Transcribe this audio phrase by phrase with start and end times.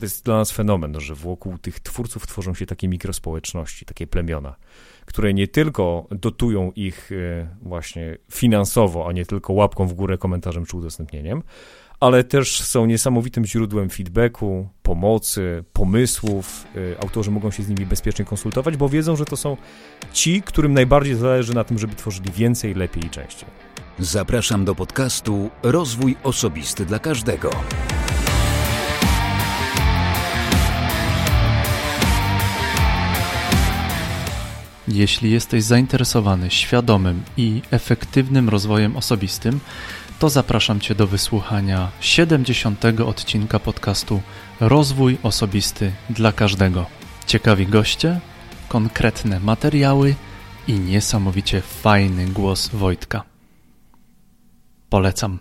[0.00, 4.56] To jest dla nas fenomen, że wokół tych twórców tworzą się takie mikrospołeczności, takie plemiona,
[5.06, 10.66] które nie tylko dotują ich e, właśnie finansowo, a nie tylko łapką w górę, komentarzem
[10.66, 11.42] czy udostępnieniem,
[12.00, 16.64] ale też są niesamowitym źródłem feedbacku, pomocy, pomysłów.
[16.92, 19.56] E, autorzy mogą się z nimi bezpiecznie konsultować, bo wiedzą, że to są
[20.12, 23.48] ci, którym najbardziej zależy na tym, żeby tworzyli więcej, lepiej i częściej.
[23.98, 27.50] Zapraszam do podcastu Rozwój Osobisty dla Każdego.
[34.88, 39.60] Jeśli jesteś zainteresowany świadomym i efektywnym rozwojem osobistym,
[40.18, 42.84] to zapraszam Cię do wysłuchania 70.
[43.06, 44.20] odcinka podcastu
[44.60, 46.86] Rozwój Osobisty dla Każdego.
[47.26, 48.20] Ciekawi goście,
[48.68, 50.14] konkretne materiały
[50.68, 53.22] i niesamowicie fajny głos Wojtka.
[54.88, 55.38] Polecam.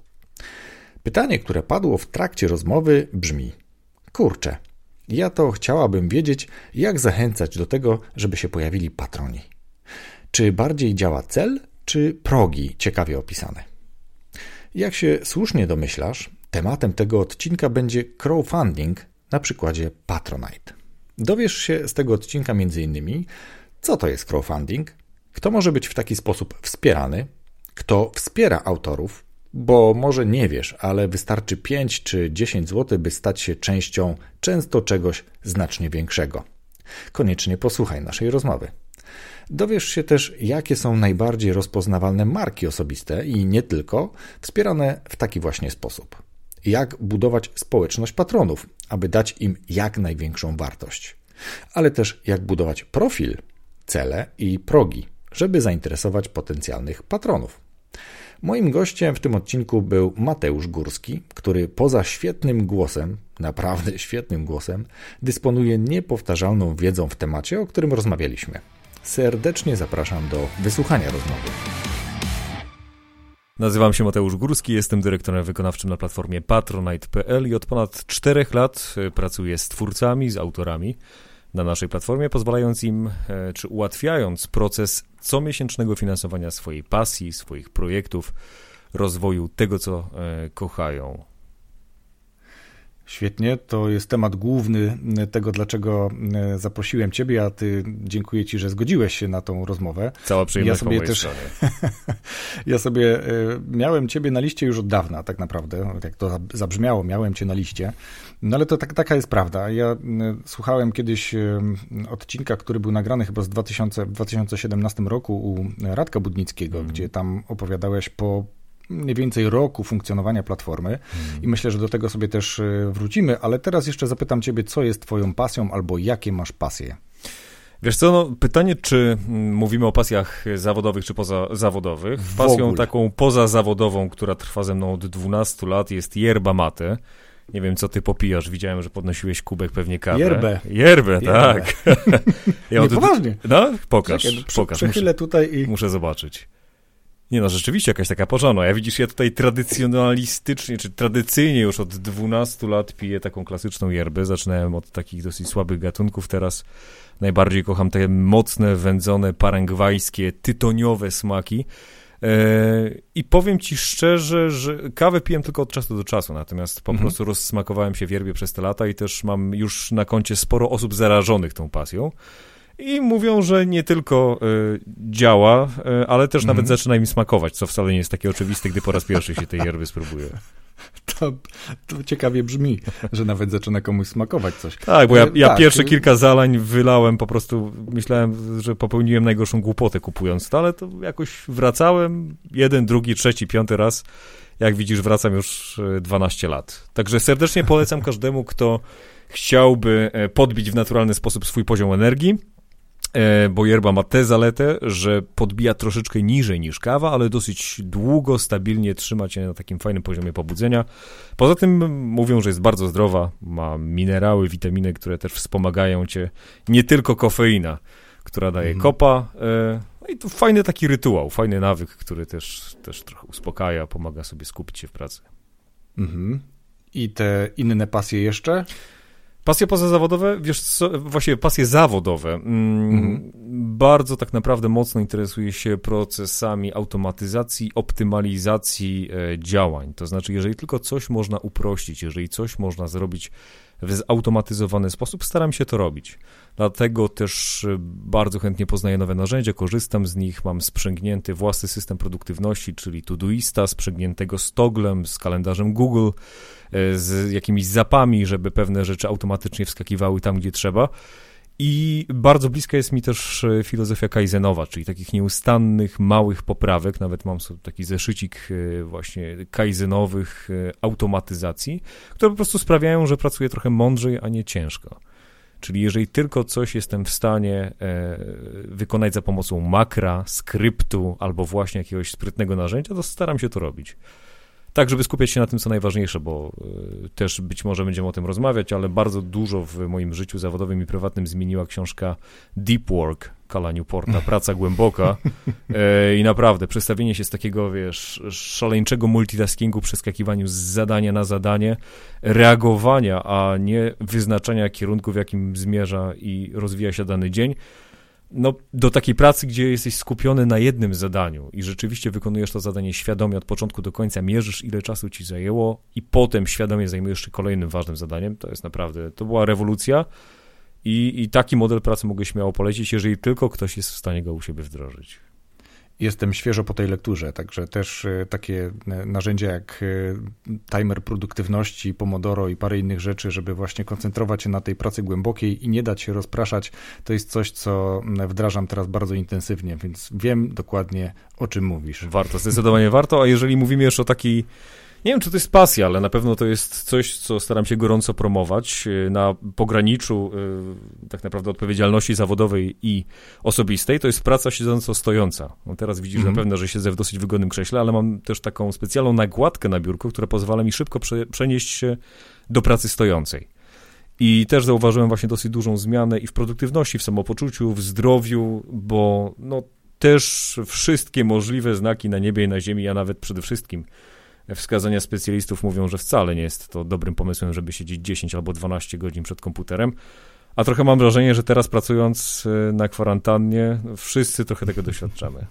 [1.03, 3.53] Pytanie, które padło w trakcie rozmowy brzmi:
[4.13, 4.57] Kurczę,
[5.09, 9.41] ja to chciałabym wiedzieć, jak zachęcać do tego, żeby się pojawili patroni.
[10.31, 13.65] Czy bardziej działa cel, czy progi ciekawie opisane?
[14.75, 20.73] Jak się słusznie domyślasz, tematem tego odcinka będzie crowdfunding na przykładzie Patronite.
[21.19, 23.25] Dowiesz się z tego odcinka m.in.
[23.81, 24.95] co to jest crowdfunding,
[25.33, 27.27] kto może być w taki sposób wspierany,
[27.75, 33.41] kto wspiera autorów, bo może nie wiesz, ale wystarczy 5 czy 10 zł, by stać
[33.41, 36.45] się częścią często czegoś znacznie większego.
[37.13, 38.71] Koniecznie posłuchaj naszej rozmowy.
[39.51, 45.41] Dowiesz się też, jakie są najbardziej rozpoznawalne marki osobiste i nie tylko, wspierane w taki
[45.41, 46.23] właśnie sposób.
[46.65, 51.17] Jak budować społeczność patronów, aby dać im jak największą wartość.
[51.75, 53.37] Ale też jak budować profil,
[53.87, 57.68] cele i progi, żeby zainteresować potencjalnych patronów.
[58.43, 64.87] Moim gościem w tym odcinku był Mateusz Górski, który poza świetnym głosem, naprawdę świetnym głosem,
[65.23, 68.61] dysponuje niepowtarzalną wiedzą w temacie, o którym rozmawialiśmy.
[69.03, 71.49] Serdecznie zapraszam do wysłuchania rozmowy.
[73.59, 78.95] Nazywam się Mateusz Górski, jestem dyrektorem wykonawczym na platformie patronite.pl i od ponad czterech lat
[78.97, 80.97] e, pracuję z twórcami, z autorami
[81.55, 88.35] na naszej platformie, pozwalając im, e, czy ułatwiając proces comiesięcznego finansowania swojej pasji, swoich projektów,
[88.95, 91.25] rozwoju tego, co e, kochają.
[93.07, 94.99] Świetnie, to jest temat główny
[95.31, 100.13] tego, dlaczego e, zaprosiłem Ciebie, a Ty dziękuję Ci, że zgodziłeś się na tą rozmowę.
[100.25, 101.29] Cała przyjemność ja sobie też,
[102.67, 103.21] Ja sobie
[103.71, 107.55] miałem Ciebie na liście już od dawna, tak naprawdę, jak to zabrzmiało, miałem Cię na
[107.55, 107.93] liście.
[108.43, 109.71] No ale to tak, taka jest prawda.
[109.71, 109.97] Ja
[110.45, 111.35] słuchałem kiedyś
[112.11, 116.91] odcinka, który był nagrany chyba z 2000, w 2017 roku u Radka Budnickiego, mm.
[116.91, 118.45] gdzie tam opowiadałeś po
[118.91, 121.43] mniej więcej roku funkcjonowania platformy mm.
[121.43, 124.83] i myślę, że do tego sobie też e, wrócimy, ale teraz jeszcze zapytam ciebie, co
[124.83, 126.97] jest twoją pasją albo jakie masz pasje?
[127.83, 132.21] Wiesz co, no, pytanie, czy mm, mówimy o pasjach zawodowych czy pozazawodowych.
[132.37, 136.97] Pasją taką pozazawodową, która trwa ze mną od 12 lat jest yerba mate.
[137.55, 138.51] Nie wiem, co ty popijasz.
[138.51, 140.21] Widziałem, że podnosiłeś kubek pewnie kawy.
[140.21, 140.61] Yerbę.
[140.65, 141.75] Yerbę, tak.
[142.71, 143.37] ja Nie, poważnie.
[143.45, 144.79] No, pokaż, Czekaj, pokaż.
[144.79, 145.67] Przechylę tutaj i...
[145.67, 146.49] Muszę zobaczyć.
[147.31, 148.67] Nie no, rzeczywiście jakaś taka porządna.
[148.67, 154.27] Ja widzisz, ja tutaj tradycjonalistycznie, czy tradycyjnie już od 12 lat piję taką klasyczną yerbę.
[154.27, 156.65] Zaczynałem od takich dosyć słabych gatunków, teraz
[157.21, 161.65] najbardziej kocham te mocne, wędzone, parangwajskie, tytoniowe smaki.
[162.23, 162.29] E,
[163.15, 167.09] I powiem ci szczerze, że kawę piłem tylko od czasu do czasu, natomiast po mhm.
[167.09, 170.95] prostu rozsmakowałem się wierbie przez te lata i też mam już na koncie sporo osób
[170.95, 172.11] zarażonych tą pasją.
[172.79, 174.81] I mówią, że nie tylko y,
[175.11, 175.69] działa,
[176.03, 176.79] y, ale też nawet Mhm.
[176.79, 179.61] zaczyna im smakować, co wcale nie jest takie oczywiste, gdy po raz pierwszy się tej
[179.61, 180.27] yerby spróbuje.
[181.21, 181.33] To,
[181.87, 182.81] to ciekawie brzmi,
[183.13, 184.77] że nawet zaczyna komuś smakować coś.
[184.77, 189.25] Tak, bo ja, E, ja tak, pierwsze kilka zalań wylałem, po prostu myślałem, że popełniłem
[189.25, 194.05] najgorszą głupotę kupując to, ale to jakoś wracałem jeden, drugi, trzeci, piąty raz.
[194.61, 196.89] Jak widzisz, wracam już e, 12 lat.
[196.93, 198.81] Także serdecznie polecam każdemu, kto
[199.29, 202.39] chciałby podbić w naturalny sposób swój poziom energii,
[203.51, 208.95] bo yerba ma tę zaletę, że podbija troszeczkę niżej niż kawa, ale dosyć długo, stabilnie
[208.95, 210.85] trzyma cię na takim fajnym poziomie pobudzenia.
[211.37, 216.31] Poza tym mówią, że jest bardzo zdrowa, ma minerały, witaminy, które też wspomagają cię,
[216.69, 217.79] nie tylko kofeina,
[218.25, 218.83] która daje Mhm.
[218.83, 219.29] kopa.
[219.41, 224.25] e, No i to fajny taki rytuał, fajny nawyk, który też, też trochę uspokaja, pomaga
[224.25, 225.21] sobie skupić się w pracy.
[225.99, 226.41] Mhm.
[226.95, 228.65] I te inne pasje jeszcze?
[229.49, 232.35] Pasje pozazawodowe, wiesz co, właśnie pasje zawodowe.
[232.35, 233.33] Mm, Mhm.
[233.79, 239.95] Bardzo tak naprawdę mocno interesuję się procesami automatyzacji, optymalizacji e, działań.
[239.95, 243.31] To znaczy, jeżeli tylko coś można uprościć, jeżeli coś można zrobić
[243.83, 246.19] w zautomatyzowany sposób, staram się to robić.
[246.57, 251.99] Dlatego też e, bardzo chętnie poznaję nowe narzędzia, korzystam z nich, mam sprzęgnięty własny system
[251.99, 256.11] produktywności, czyli Todoista, sprzęgniętego z Toglem, z kalendarzem Google,
[256.73, 260.89] e, z jakimiś zapami, żeby pewne rzeczy automatycznie wskakiwały tam, gdzie trzeba.
[261.61, 267.01] I bardzo bliska jest mi też e, filozofia kaizenowa, czyli takich nieustannych, małych poprawek.
[267.01, 273.17] Nawet mam sobie taki zeszycik e, właśnie kaizenowych e, automatyzacji, które po prostu sprawiają, że
[273.17, 275.01] pracuję trochę mądrzej, a nie ciężko.
[275.61, 277.73] Czyli jeżeli tylko coś jestem w stanie
[278.65, 283.97] wykonać za pomocą makra, skryptu albo właśnie jakiegoś sprytnego narzędzia, to staram się to robić.
[284.79, 286.53] Tak, żeby skupiać się na tym, co najważniejsze, bo
[287.05, 290.83] y, też być może będziemy o tym rozmawiać, ale bardzo dużo w moim życiu zawodowym
[290.83, 292.17] i prywatnym zmieniła książka
[292.57, 295.17] Deep Work Kala Newporta, Praca Głęboka.
[295.75, 301.77] E, i naprawdę przestawienie się z takiego, wiesz, szaleńczego multitaskingu, przeskakiwaniu z zadania na zadanie,
[302.23, 307.55] reagowania, a nie wyznaczania kierunku, w jakim zmierza i rozwija się dany dzień,
[308.31, 312.93] no, do takiej pracy, gdzie jesteś skupiony na jednym zadaniu i rzeczywiście wykonujesz to zadanie
[312.93, 317.31] świadomie od początku do końca, mierzysz ile czasu ci zajęło i potem świadomie zajmujesz się
[317.31, 320.05] kolejnym ważnym zadaniem, to jest naprawdę, to była rewolucja
[320.85, 324.33] i, i taki model pracy mogę śmiało polecić, jeżeli tylko ktoś jest w stanie go
[324.33, 325.21] u siebie wdrożyć.
[326.01, 329.81] Jestem świeżo po tej lekturze, także też e, takie e, narzędzia jak
[330.49, 335.03] e, timer produktywności, Pomodoro i parę innych rzeczy, żeby właśnie koncentrować się na tej pracy
[335.03, 336.73] głębokiej i nie dać się rozpraszać,
[337.05, 342.07] to jest coś, co wdrażam teraz bardzo intensywnie, więc wiem dokładnie o czym mówisz.
[342.07, 344.45] Warto, zdecydowanie warto, a jeżeli mówimy już o takiej
[345.09, 347.77] nie wiem, czy to jest pasja, ale na pewno to jest coś, co staram się
[347.77, 350.31] gorąco promować y, na pograniczu
[351.05, 353.05] y, tak naprawdę odpowiedzialności zawodowej i
[353.43, 354.01] osobistej.
[354.01, 355.53] To jest praca siedząco-stojąca.
[355.67, 358.73] No teraz widzisz na pewno, że siedzę w dosyć wygodnym krześle, ale mam też taką
[358.73, 361.97] specjalną nagładkę na biurku, która pozwala mi szybko prze, przenieść się
[362.51, 363.49] do pracy stojącej.
[364.21, 369.35] I też zauważyłem właśnie dosyć dużą zmianę i w produktywności, w samopoczuciu, w zdrowiu, bo
[369.39, 369.63] no
[369.99, 373.85] też wszystkie możliwe znaki na niebie i na ziemi, a nawet przede wszystkim
[374.55, 378.99] wskazania specjalistów mówią, że wcale nie jest to dobrym pomysłem, żeby siedzieć 10 albo 12
[378.99, 379.93] godzin przed komputerem.
[380.57, 385.47] A trochę mam wrażenie, że teraz pracując y, na kwarantannie, wszyscy trochę tego doświadczamy.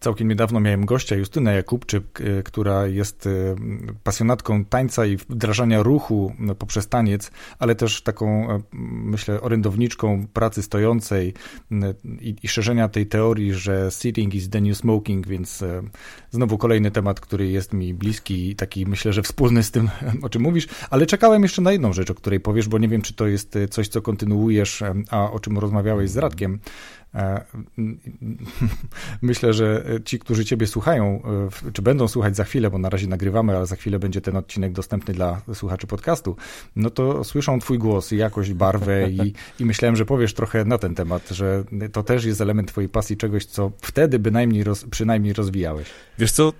[0.00, 3.56] Całkiem niedawno miałem gościa, Justynę Jakubczyk, y, która jest y,
[4.04, 10.62] pasjonatką tańca i wdrażania ruchu no, poprzez taniec, ale też taką, y, myślę, orędowniczką pracy
[10.62, 11.34] stojącej
[12.20, 15.82] i, i szerzenia tej teorii, że sitting is the new smoking, więc y,
[16.30, 19.90] znowu kolejny temat, który jest mi bliski i taki, myślę, że wspólny z tym,
[20.22, 23.02] o czym mówisz, ale czekałem jeszcze na jedną rzecz, o której powiesz, bo nie wiem,
[23.02, 26.58] czy to jest y, coś, co kontynuujesz, a o czym rozmawiałeś z Radkiem.
[27.14, 27.44] E,
[29.22, 31.22] Myślę, że ci, którzy Ciebie słuchają,
[31.66, 34.36] e, czy będą słuchać za chwilę, bo na razie nagrywamy, ale za chwilę będzie ten
[34.36, 36.36] odcinek dostępny dla słuchaczy podcastu,
[36.76, 40.94] no to słyszą Twój głos, jakość, barwę i, i myślałem, że powiesz trochę na ten
[40.94, 45.88] temat, że to też jest element Twojej pasji, czegoś, co wtedy bynajmniej roz, przynajmniej rozwijałeś.
[46.18, 46.52] Wiesz co,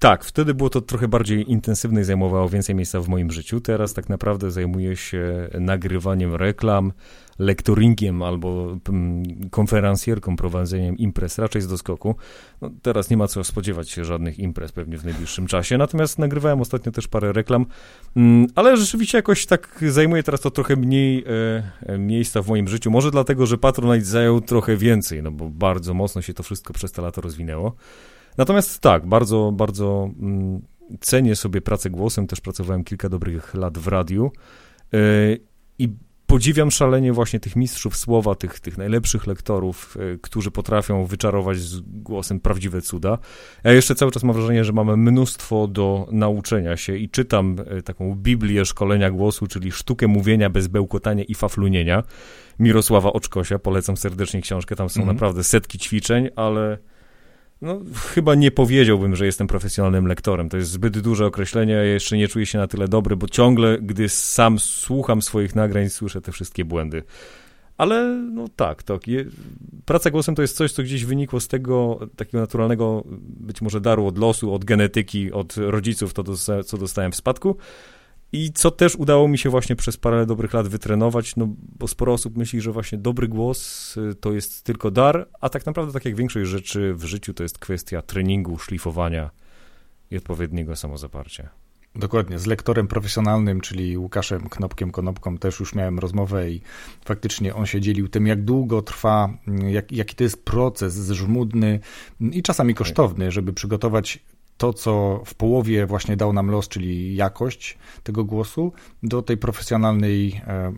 [0.00, 3.60] tak, wtedy było to trochę bardziej intensywne i zajmowało więcej miejsca w moim życiu.
[3.60, 6.92] Teraz tak naprawdę zajmuję się nagrywaniem reklam,
[7.38, 12.14] lektoringiem albo mm, konferencjerką, prowadzeniem imprez, raczej z doskoku.
[12.60, 16.60] No, teraz nie ma co spodziewać się żadnych imprez pewnie w najbliższym czasie, natomiast nagrywałem
[16.60, 17.66] ostatnio też parę reklam,
[18.16, 22.68] mm, ale rzeczywiście jakoś tak zajmuje teraz to trochę mniej e, e, miejsca w moim
[22.68, 22.90] życiu.
[22.90, 26.92] Może dlatego, że Patronite zajął trochę więcej, no bo bardzo mocno się to wszystko przez
[26.92, 27.74] te lata rozwinęło.
[28.38, 30.62] Natomiast tak, bardzo, bardzo mm,
[31.00, 34.30] cenię sobie pracę głosem, też pracowałem kilka dobrych lat w radiu
[34.92, 35.00] yy,
[35.78, 35.88] i
[36.36, 41.80] podziwiam szalenie właśnie tych mistrzów słowa, tych, tych najlepszych lektorów, e, którzy potrafią wyczarować z
[41.80, 43.18] głosem prawdziwe cuda.
[43.64, 47.82] Ja jeszcze cały czas mam wrażenie, że mamy mnóstwo do nauczenia się i czytam e,
[47.82, 52.02] taką Biblię szkolenia głosu, czyli sztukę mówienia bez bełkotania i faflunienia
[52.58, 53.58] Mirosława Oczkosia.
[53.58, 55.16] Polecam serdecznie książkę, tam są mhm.
[55.16, 56.78] naprawdę setki ćwiczeń, ale
[57.62, 57.80] no,
[58.14, 60.48] chyba nie powiedziałbym, że jestem profesjonalnym lektorem.
[60.48, 61.72] To jest zbyt duże określenie.
[61.72, 65.88] Ja jeszcze nie czuję się na tyle dobry, bo ciągle, gdy sam słucham swoich nagrań,
[65.88, 67.02] słyszę te wszystkie błędy.
[67.78, 69.08] Ale no tak, tak.
[69.08, 69.24] Je,
[69.84, 74.06] praca głosem to jest coś, co gdzieś wynikło z tego takiego naturalnego, być może daru
[74.06, 76.24] od losu, od genetyki, od rodziców, to
[76.64, 77.56] co dostałem w spadku.
[78.32, 82.12] I co też udało mi się właśnie przez parę dobrych lat wytrenować, no bo sporo
[82.12, 86.04] osób myśli, że właśnie dobry głos y, to jest tylko dar, a tak naprawdę, tak
[86.04, 89.30] jak większość rzeczy w życiu, to jest kwestia treningu, szlifowania
[90.10, 91.48] i odpowiedniego samozaparcia.
[91.98, 96.60] Dokładnie, z lektorem profesjonalnym, czyli Łukaszem Knopkiem Konopką też już miałem rozmowę i
[97.04, 101.80] faktycznie on się dzielił tym, jak długo trwa, jak, jaki to jest proces żmudny
[102.20, 104.24] i czasami kosztowny, żeby przygotować
[104.56, 108.72] to, co w połowie właśnie dał nam los, czyli jakość tego głosu,
[109.02, 110.72] do tej profesjonalnej, e,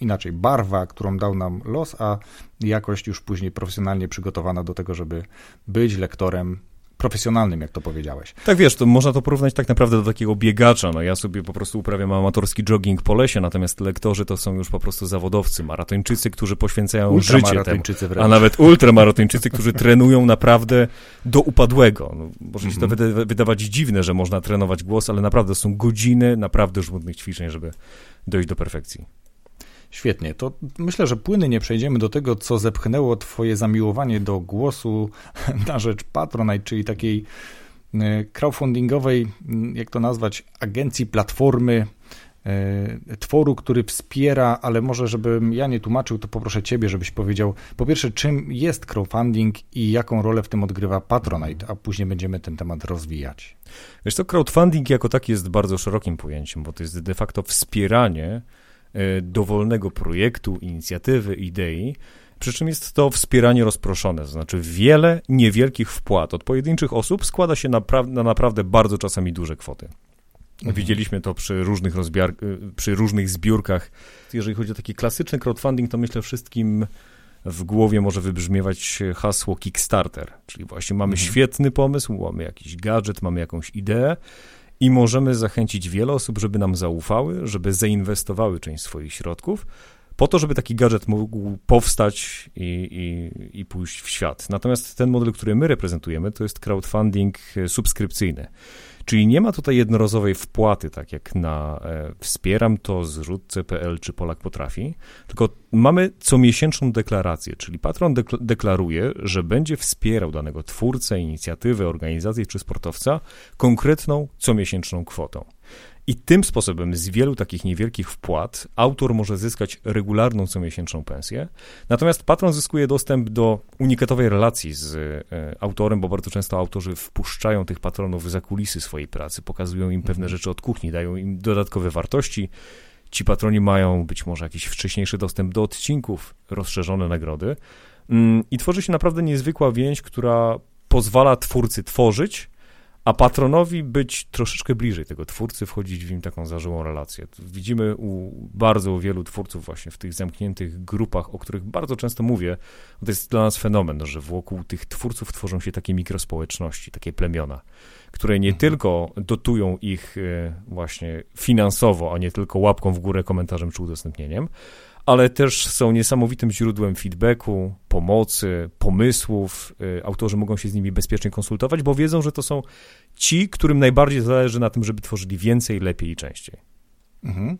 [0.00, 2.18] inaczej, barwa, którą dał nam los, a
[2.60, 5.22] jakość już później profesjonalnie przygotowana do tego, żeby
[5.68, 6.58] być lektorem
[7.00, 8.34] profesjonalnym, jak to powiedziałeś.
[8.44, 10.90] Tak wiesz, to można to porównać tak naprawdę do takiego biegacza.
[10.94, 14.70] No ja sobie po prostu uprawiam amatorski jogging po lesie, natomiast lektorzy to są już
[14.70, 17.82] po prostu zawodowcy, maratończycy, którzy poświęcają życie temu,
[18.20, 20.88] a nawet ultramaratończycy, którzy trenują naprawdę
[21.24, 22.14] do upadłego.
[22.18, 23.26] No, może się to mhm.
[23.28, 27.70] wydawać dziwne, że można trenować głos, ale naprawdę są godziny naprawdę żmudnych ćwiczeń, żeby
[28.26, 29.19] dojść do perfekcji.
[29.90, 35.10] Świetnie, to myślę, że płynnie przejdziemy do tego, co zepchnęło Twoje zamiłowanie do głosu
[35.68, 37.24] na rzecz Patronite, czyli takiej
[37.94, 39.26] e, crowdfundingowej,
[39.74, 41.86] jak to nazwać, agencji, platformy,
[42.46, 47.54] e, tworu, który wspiera, ale może żebym ja nie tłumaczył, to poproszę Ciebie, żebyś powiedział
[47.76, 52.40] po pierwsze, czym jest crowdfunding i jaką rolę w tym odgrywa Patronite, a później będziemy
[52.40, 53.56] ten temat rozwijać.
[54.04, 58.42] Wiesz to crowdfunding jako taki jest bardzo szerokim pojęciem, bo to jest de facto wspieranie
[59.22, 61.96] dowolnego projektu, inicjatywy, idei,
[62.38, 67.56] przy czym jest to wspieranie rozproszone, to znaczy wiele niewielkich wpłat od pojedynczych osób składa
[67.56, 69.88] się na, na naprawdę bardzo czasami duże kwoty.
[70.58, 70.74] Mhm.
[70.74, 72.34] Widzieliśmy to przy różnych, rozbiar, e,
[72.76, 73.90] przy różnych zbiórkach.
[74.32, 76.86] Jeżeli chodzi o taki klasyczny crowdfunding, to myślę wszystkim
[77.44, 81.30] w głowie może wybrzmiewać hasło Kickstarter, czyli właśnie mamy mhm.
[81.30, 84.16] świetny pomysł, mamy jakiś gadżet, mamy jakąś ideę,
[84.80, 89.66] i możemy zachęcić wiele osób, żeby nam zaufały, żeby zainwestowały część swoich środków,
[90.16, 94.50] po to, żeby taki gadżet mógł powstać i, i, i pójść w świat.
[94.50, 98.46] Natomiast ten model, który my reprezentujemy, to jest crowdfunding subskrypcyjny.
[99.04, 104.38] Czyli nie ma tutaj jednorazowej wpłaty, tak jak na e, wspieram to zrzutce.pl czy Polak
[104.38, 104.94] potrafi,
[105.26, 112.58] tylko mamy comiesięczną deklarację, czyli patron deklaruje, że będzie wspierał danego twórcę, inicjatywę, organizację czy
[112.58, 113.20] sportowca
[113.56, 115.44] konkretną comiesięczną kwotą.
[116.10, 121.48] I tym sposobem z wielu takich niewielkich wpłat autor może zyskać regularną comiesięczną pensję,
[121.88, 127.64] natomiast patron zyskuje dostęp do unikatowej relacji z e, autorem, bo bardzo często autorzy wpuszczają
[127.64, 130.38] tych patronów za kulisy swojej pracy, pokazują im pewne mhm.
[130.38, 132.48] rzeczy od kuchni, dają im dodatkowe wartości.
[133.10, 137.56] Ci patroni mają być może jakiś wcześniejszy dostęp do odcinków, rozszerzone nagrody
[138.08, 142.50] mm, i tworzy się naprawdę niezwykła więź, która pozwala twórcy tworzyć,
[143.04, 147.26] a patronowi być troszeczkę bliżej tego twórcy, wchodzić w nim taką zażyłą relację.
[147.38, 152.56] Widzimy u bardzo wielu twórców właśnie w tych zamkniętych grupach, o których bardzo często mówię,
[153.04, 157.60] to jest dla nas fenomen, że wokół tych twórców tworzą się takie mikrospołeczności, takie plemiona,
[158.10, 158.60] które nie mhm.
[158.60, 164.48] tylko dotują ich e, właśnie finansowo, a nie tylko łapką w górę, komentarzem czy udostępnieniem,
[165.10, 169.72] ale też są niesamowitym źródłem feedbacku, pomocy, pomysłów.
[169.98, 172.62] Y, autorzy mogą się z nimi bezpiecznie konsultować, bo wiedzą, że to są
[173.14, 176.60] ci, którym najbardziej zależy na tym, żeby tworzyli więcej, lepiej i częściej.
[177.24, 177.58] Mhm.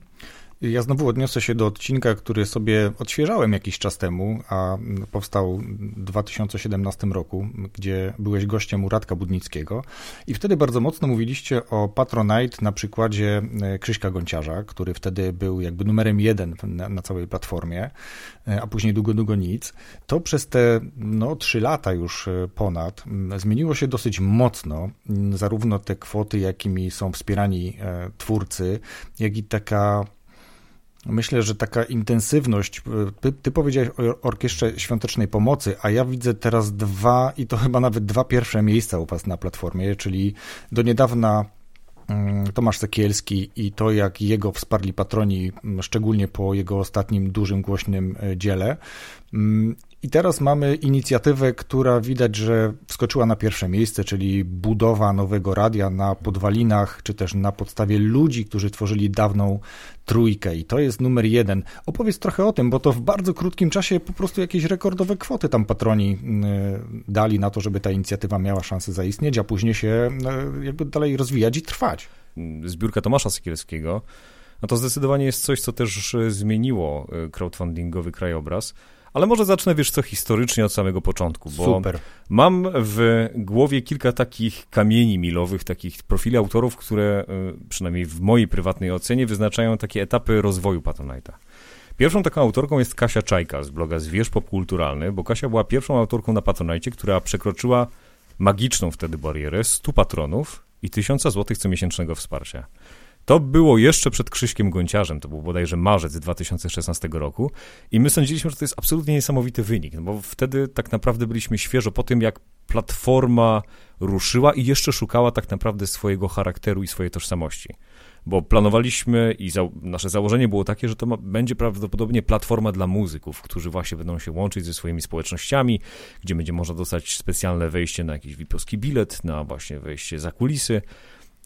[0.61, 4.79] Ja znowu odniosę się do odcinka, który sobie odświeżałem jakiś czas temu, a
[5.11, 5.59] powstał
[5.97, 9.83] w 2017 roku, gdzie byłeś gościem u Radka Budnickiego
[10.26, 15.61] i wtedy bardzo mocno mówiliście o Patronite na przykładzie e, Krzyśka Gonciarza, który wtedy był
[15.61, 17.90] jakby numerem jeden na, na całej platformie,
[18.49, 19.73] e, a później długo, długo nic.
[20.07, 23.05] To przez te no, trzy lata już e, ponad
[23.37, 24.90] zmieniło się dosyć mocno,
[25.35, 27.76] zarówno te kwoty, jakimi są wspierani
[28.19, 28.81] twórcy,
[29.19, 30.05] jak i taka
[31.07, 32.83] Myślę, że taka intensywność,
[33.21, 37.80] ty, ty powiedziałeś o Orkiestrze Świątecznej Pomocy, a ja widzę teraz dwa, i to chyba
[37.80, 40.35] nawet dwa pierwsze miejsca u Was na platformie, czyli
[40.73, 41.45] do niedawna
[42.09, 48.16] mm, Tomasz Sekielski i to, jak jego wsparli patroni, szczególnie po jego ostatnim dużym, głośnym
[48.37, 48.76] dziele.
[50.02, 55.90] I teraz mamy inicjatywę, która widać, że wskoczyła na pierwsze miejsce, czyli budowa nowego radia
[55.90, 59.61] na podwalinach, czy też na podstawie ludzi, którzy tworzyli dawną
[60.04, 60.57] trójkę.
[60.57, 61.62] I to jest numer jeden.
[61.87, 65.49] Opowiedz trochę o tym, bo to w bardzo krótkim czasie po prostu jakieś rekordowe kwoty
[65.49, 70.11] tam patroni y, dali na to, żeby ta inicjatywa miała szansę zaistnieć, a później się
[70.61, 72.09] y, jakby dalej rozwijać i trwać.
[72.64, 74.02] Zbiórka Tomasza Sekielskiego,
[74.62, 78.75] no to zdecydowanie jest coś, co też zmieniło y, crowdfundingowy krajobraz.
[79.12, 81.99] Ale może zacznę, wiesz co, historycznie od samego początku, bo Super.
[82.29, 87.25] mam w głowie kilka takich kamieni milowych, takich profili autorów, które
[87.64, 91.33] y, przynajmniej w mojej prywatnej ocenie wyznaczają takie etapy rozwoju Patronite'a.
[91.97, 96.33] Pierwszą taką autorką jest Kasia Czajka z bloga Zwierz Popkulturalny, bo Kasia była pierwszą autorką
[96.33, 97.87] na Patronite, która przekroczyła
[98.38, 102.67] magiczną wtedy barierę 100 patronów i 1000 zł comiesięcznego wsparcia.
[103.25, 107.50] To było jeszcze przed Krzyśkiem Gonciarzem, to był bodajże marzec 2016 roku
[107.91, 111.59] i my sądziliśmy, że to jest absolutnie niesamowity wynik, no bo wtedy tak naprawdę byliśmy
[111.59, 113.62] świeżo po tym, jak platforma
[114.00, 117.75] ruszyła i jeszcze szukała tak naprawdę swojego charakteru i swojej tożsamości.
[118.27, 122.87] Bo planowaliśmy i za, nasze założenie było takie, że to ma, będzie prawdopodobnie platforma dla
[122.87, 125.81] muzyków, którzy właśnie będą się łączyć ze swoimi społecznościami,
[126.21, 130.83] gdzie będzie można dostać specjalne wejście na jakiś vip bilet, na właśnie wejście za kulisy.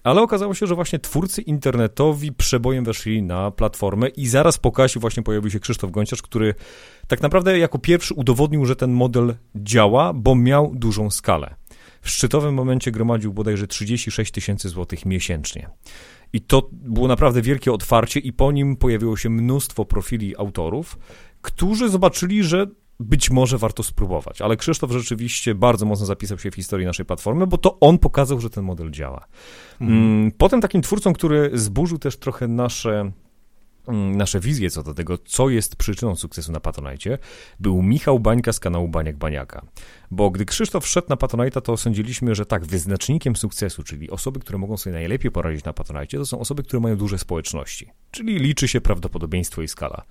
[0.05, 4.99] Ale okazało się, że właśnie twórcy internetowi przebojem weszli na platformę i zaraz po Kasi
[4.99, 6.55] właśnie pojawił się Krzysztof Gonciarz, który
[7.09, 11.55] tak naprawdę jako pierwszy udowodnił, że ten model działa, bo miał dużą skalę.
[12.01, 15.69] W szczytowym momencie gromadził bodajże 36 tysięcy złotych miesięcznie.
[16.33, 20.99] I to było naprawdę wielkie otwarcie i po nim pojawiło się mnóstwo profili autorów,
[21.43, 22.67] którzy zobaczyli, że
[23.01, 27.47] być może warto spróbować, ale Krzysztof rzeczywiście bardzo mocno zapisał się w historii naszej platformy,
[27.47, 29.27] bo to on pokazał, że ten model działa.
[29.81, 30.01] Mhm.
[30.01, 33.13] Mm, potem takim twórcą, który zburzył też trochę nasze
[33.89, 37.19] mm, nasze wizje co do tego, co jest przyczyną sukcesu na Patronite,
[37.61, 39.67] był Michał Bańka z kanału Baniak Baniaka.
[40.11, 44.59] Bo gdy Krzysztof wszedł na Patronite, to sądziliśmy, że tak, wyznacznikiem sukcesu, czyli osoby, które
[44.59, 48.69] mogą sobie najlepiej poradzić na Patronite, to są osoby, które mają duże społeczności, czyli liczy
[48.69, 50.05] się prawdopodobieństwo i skala.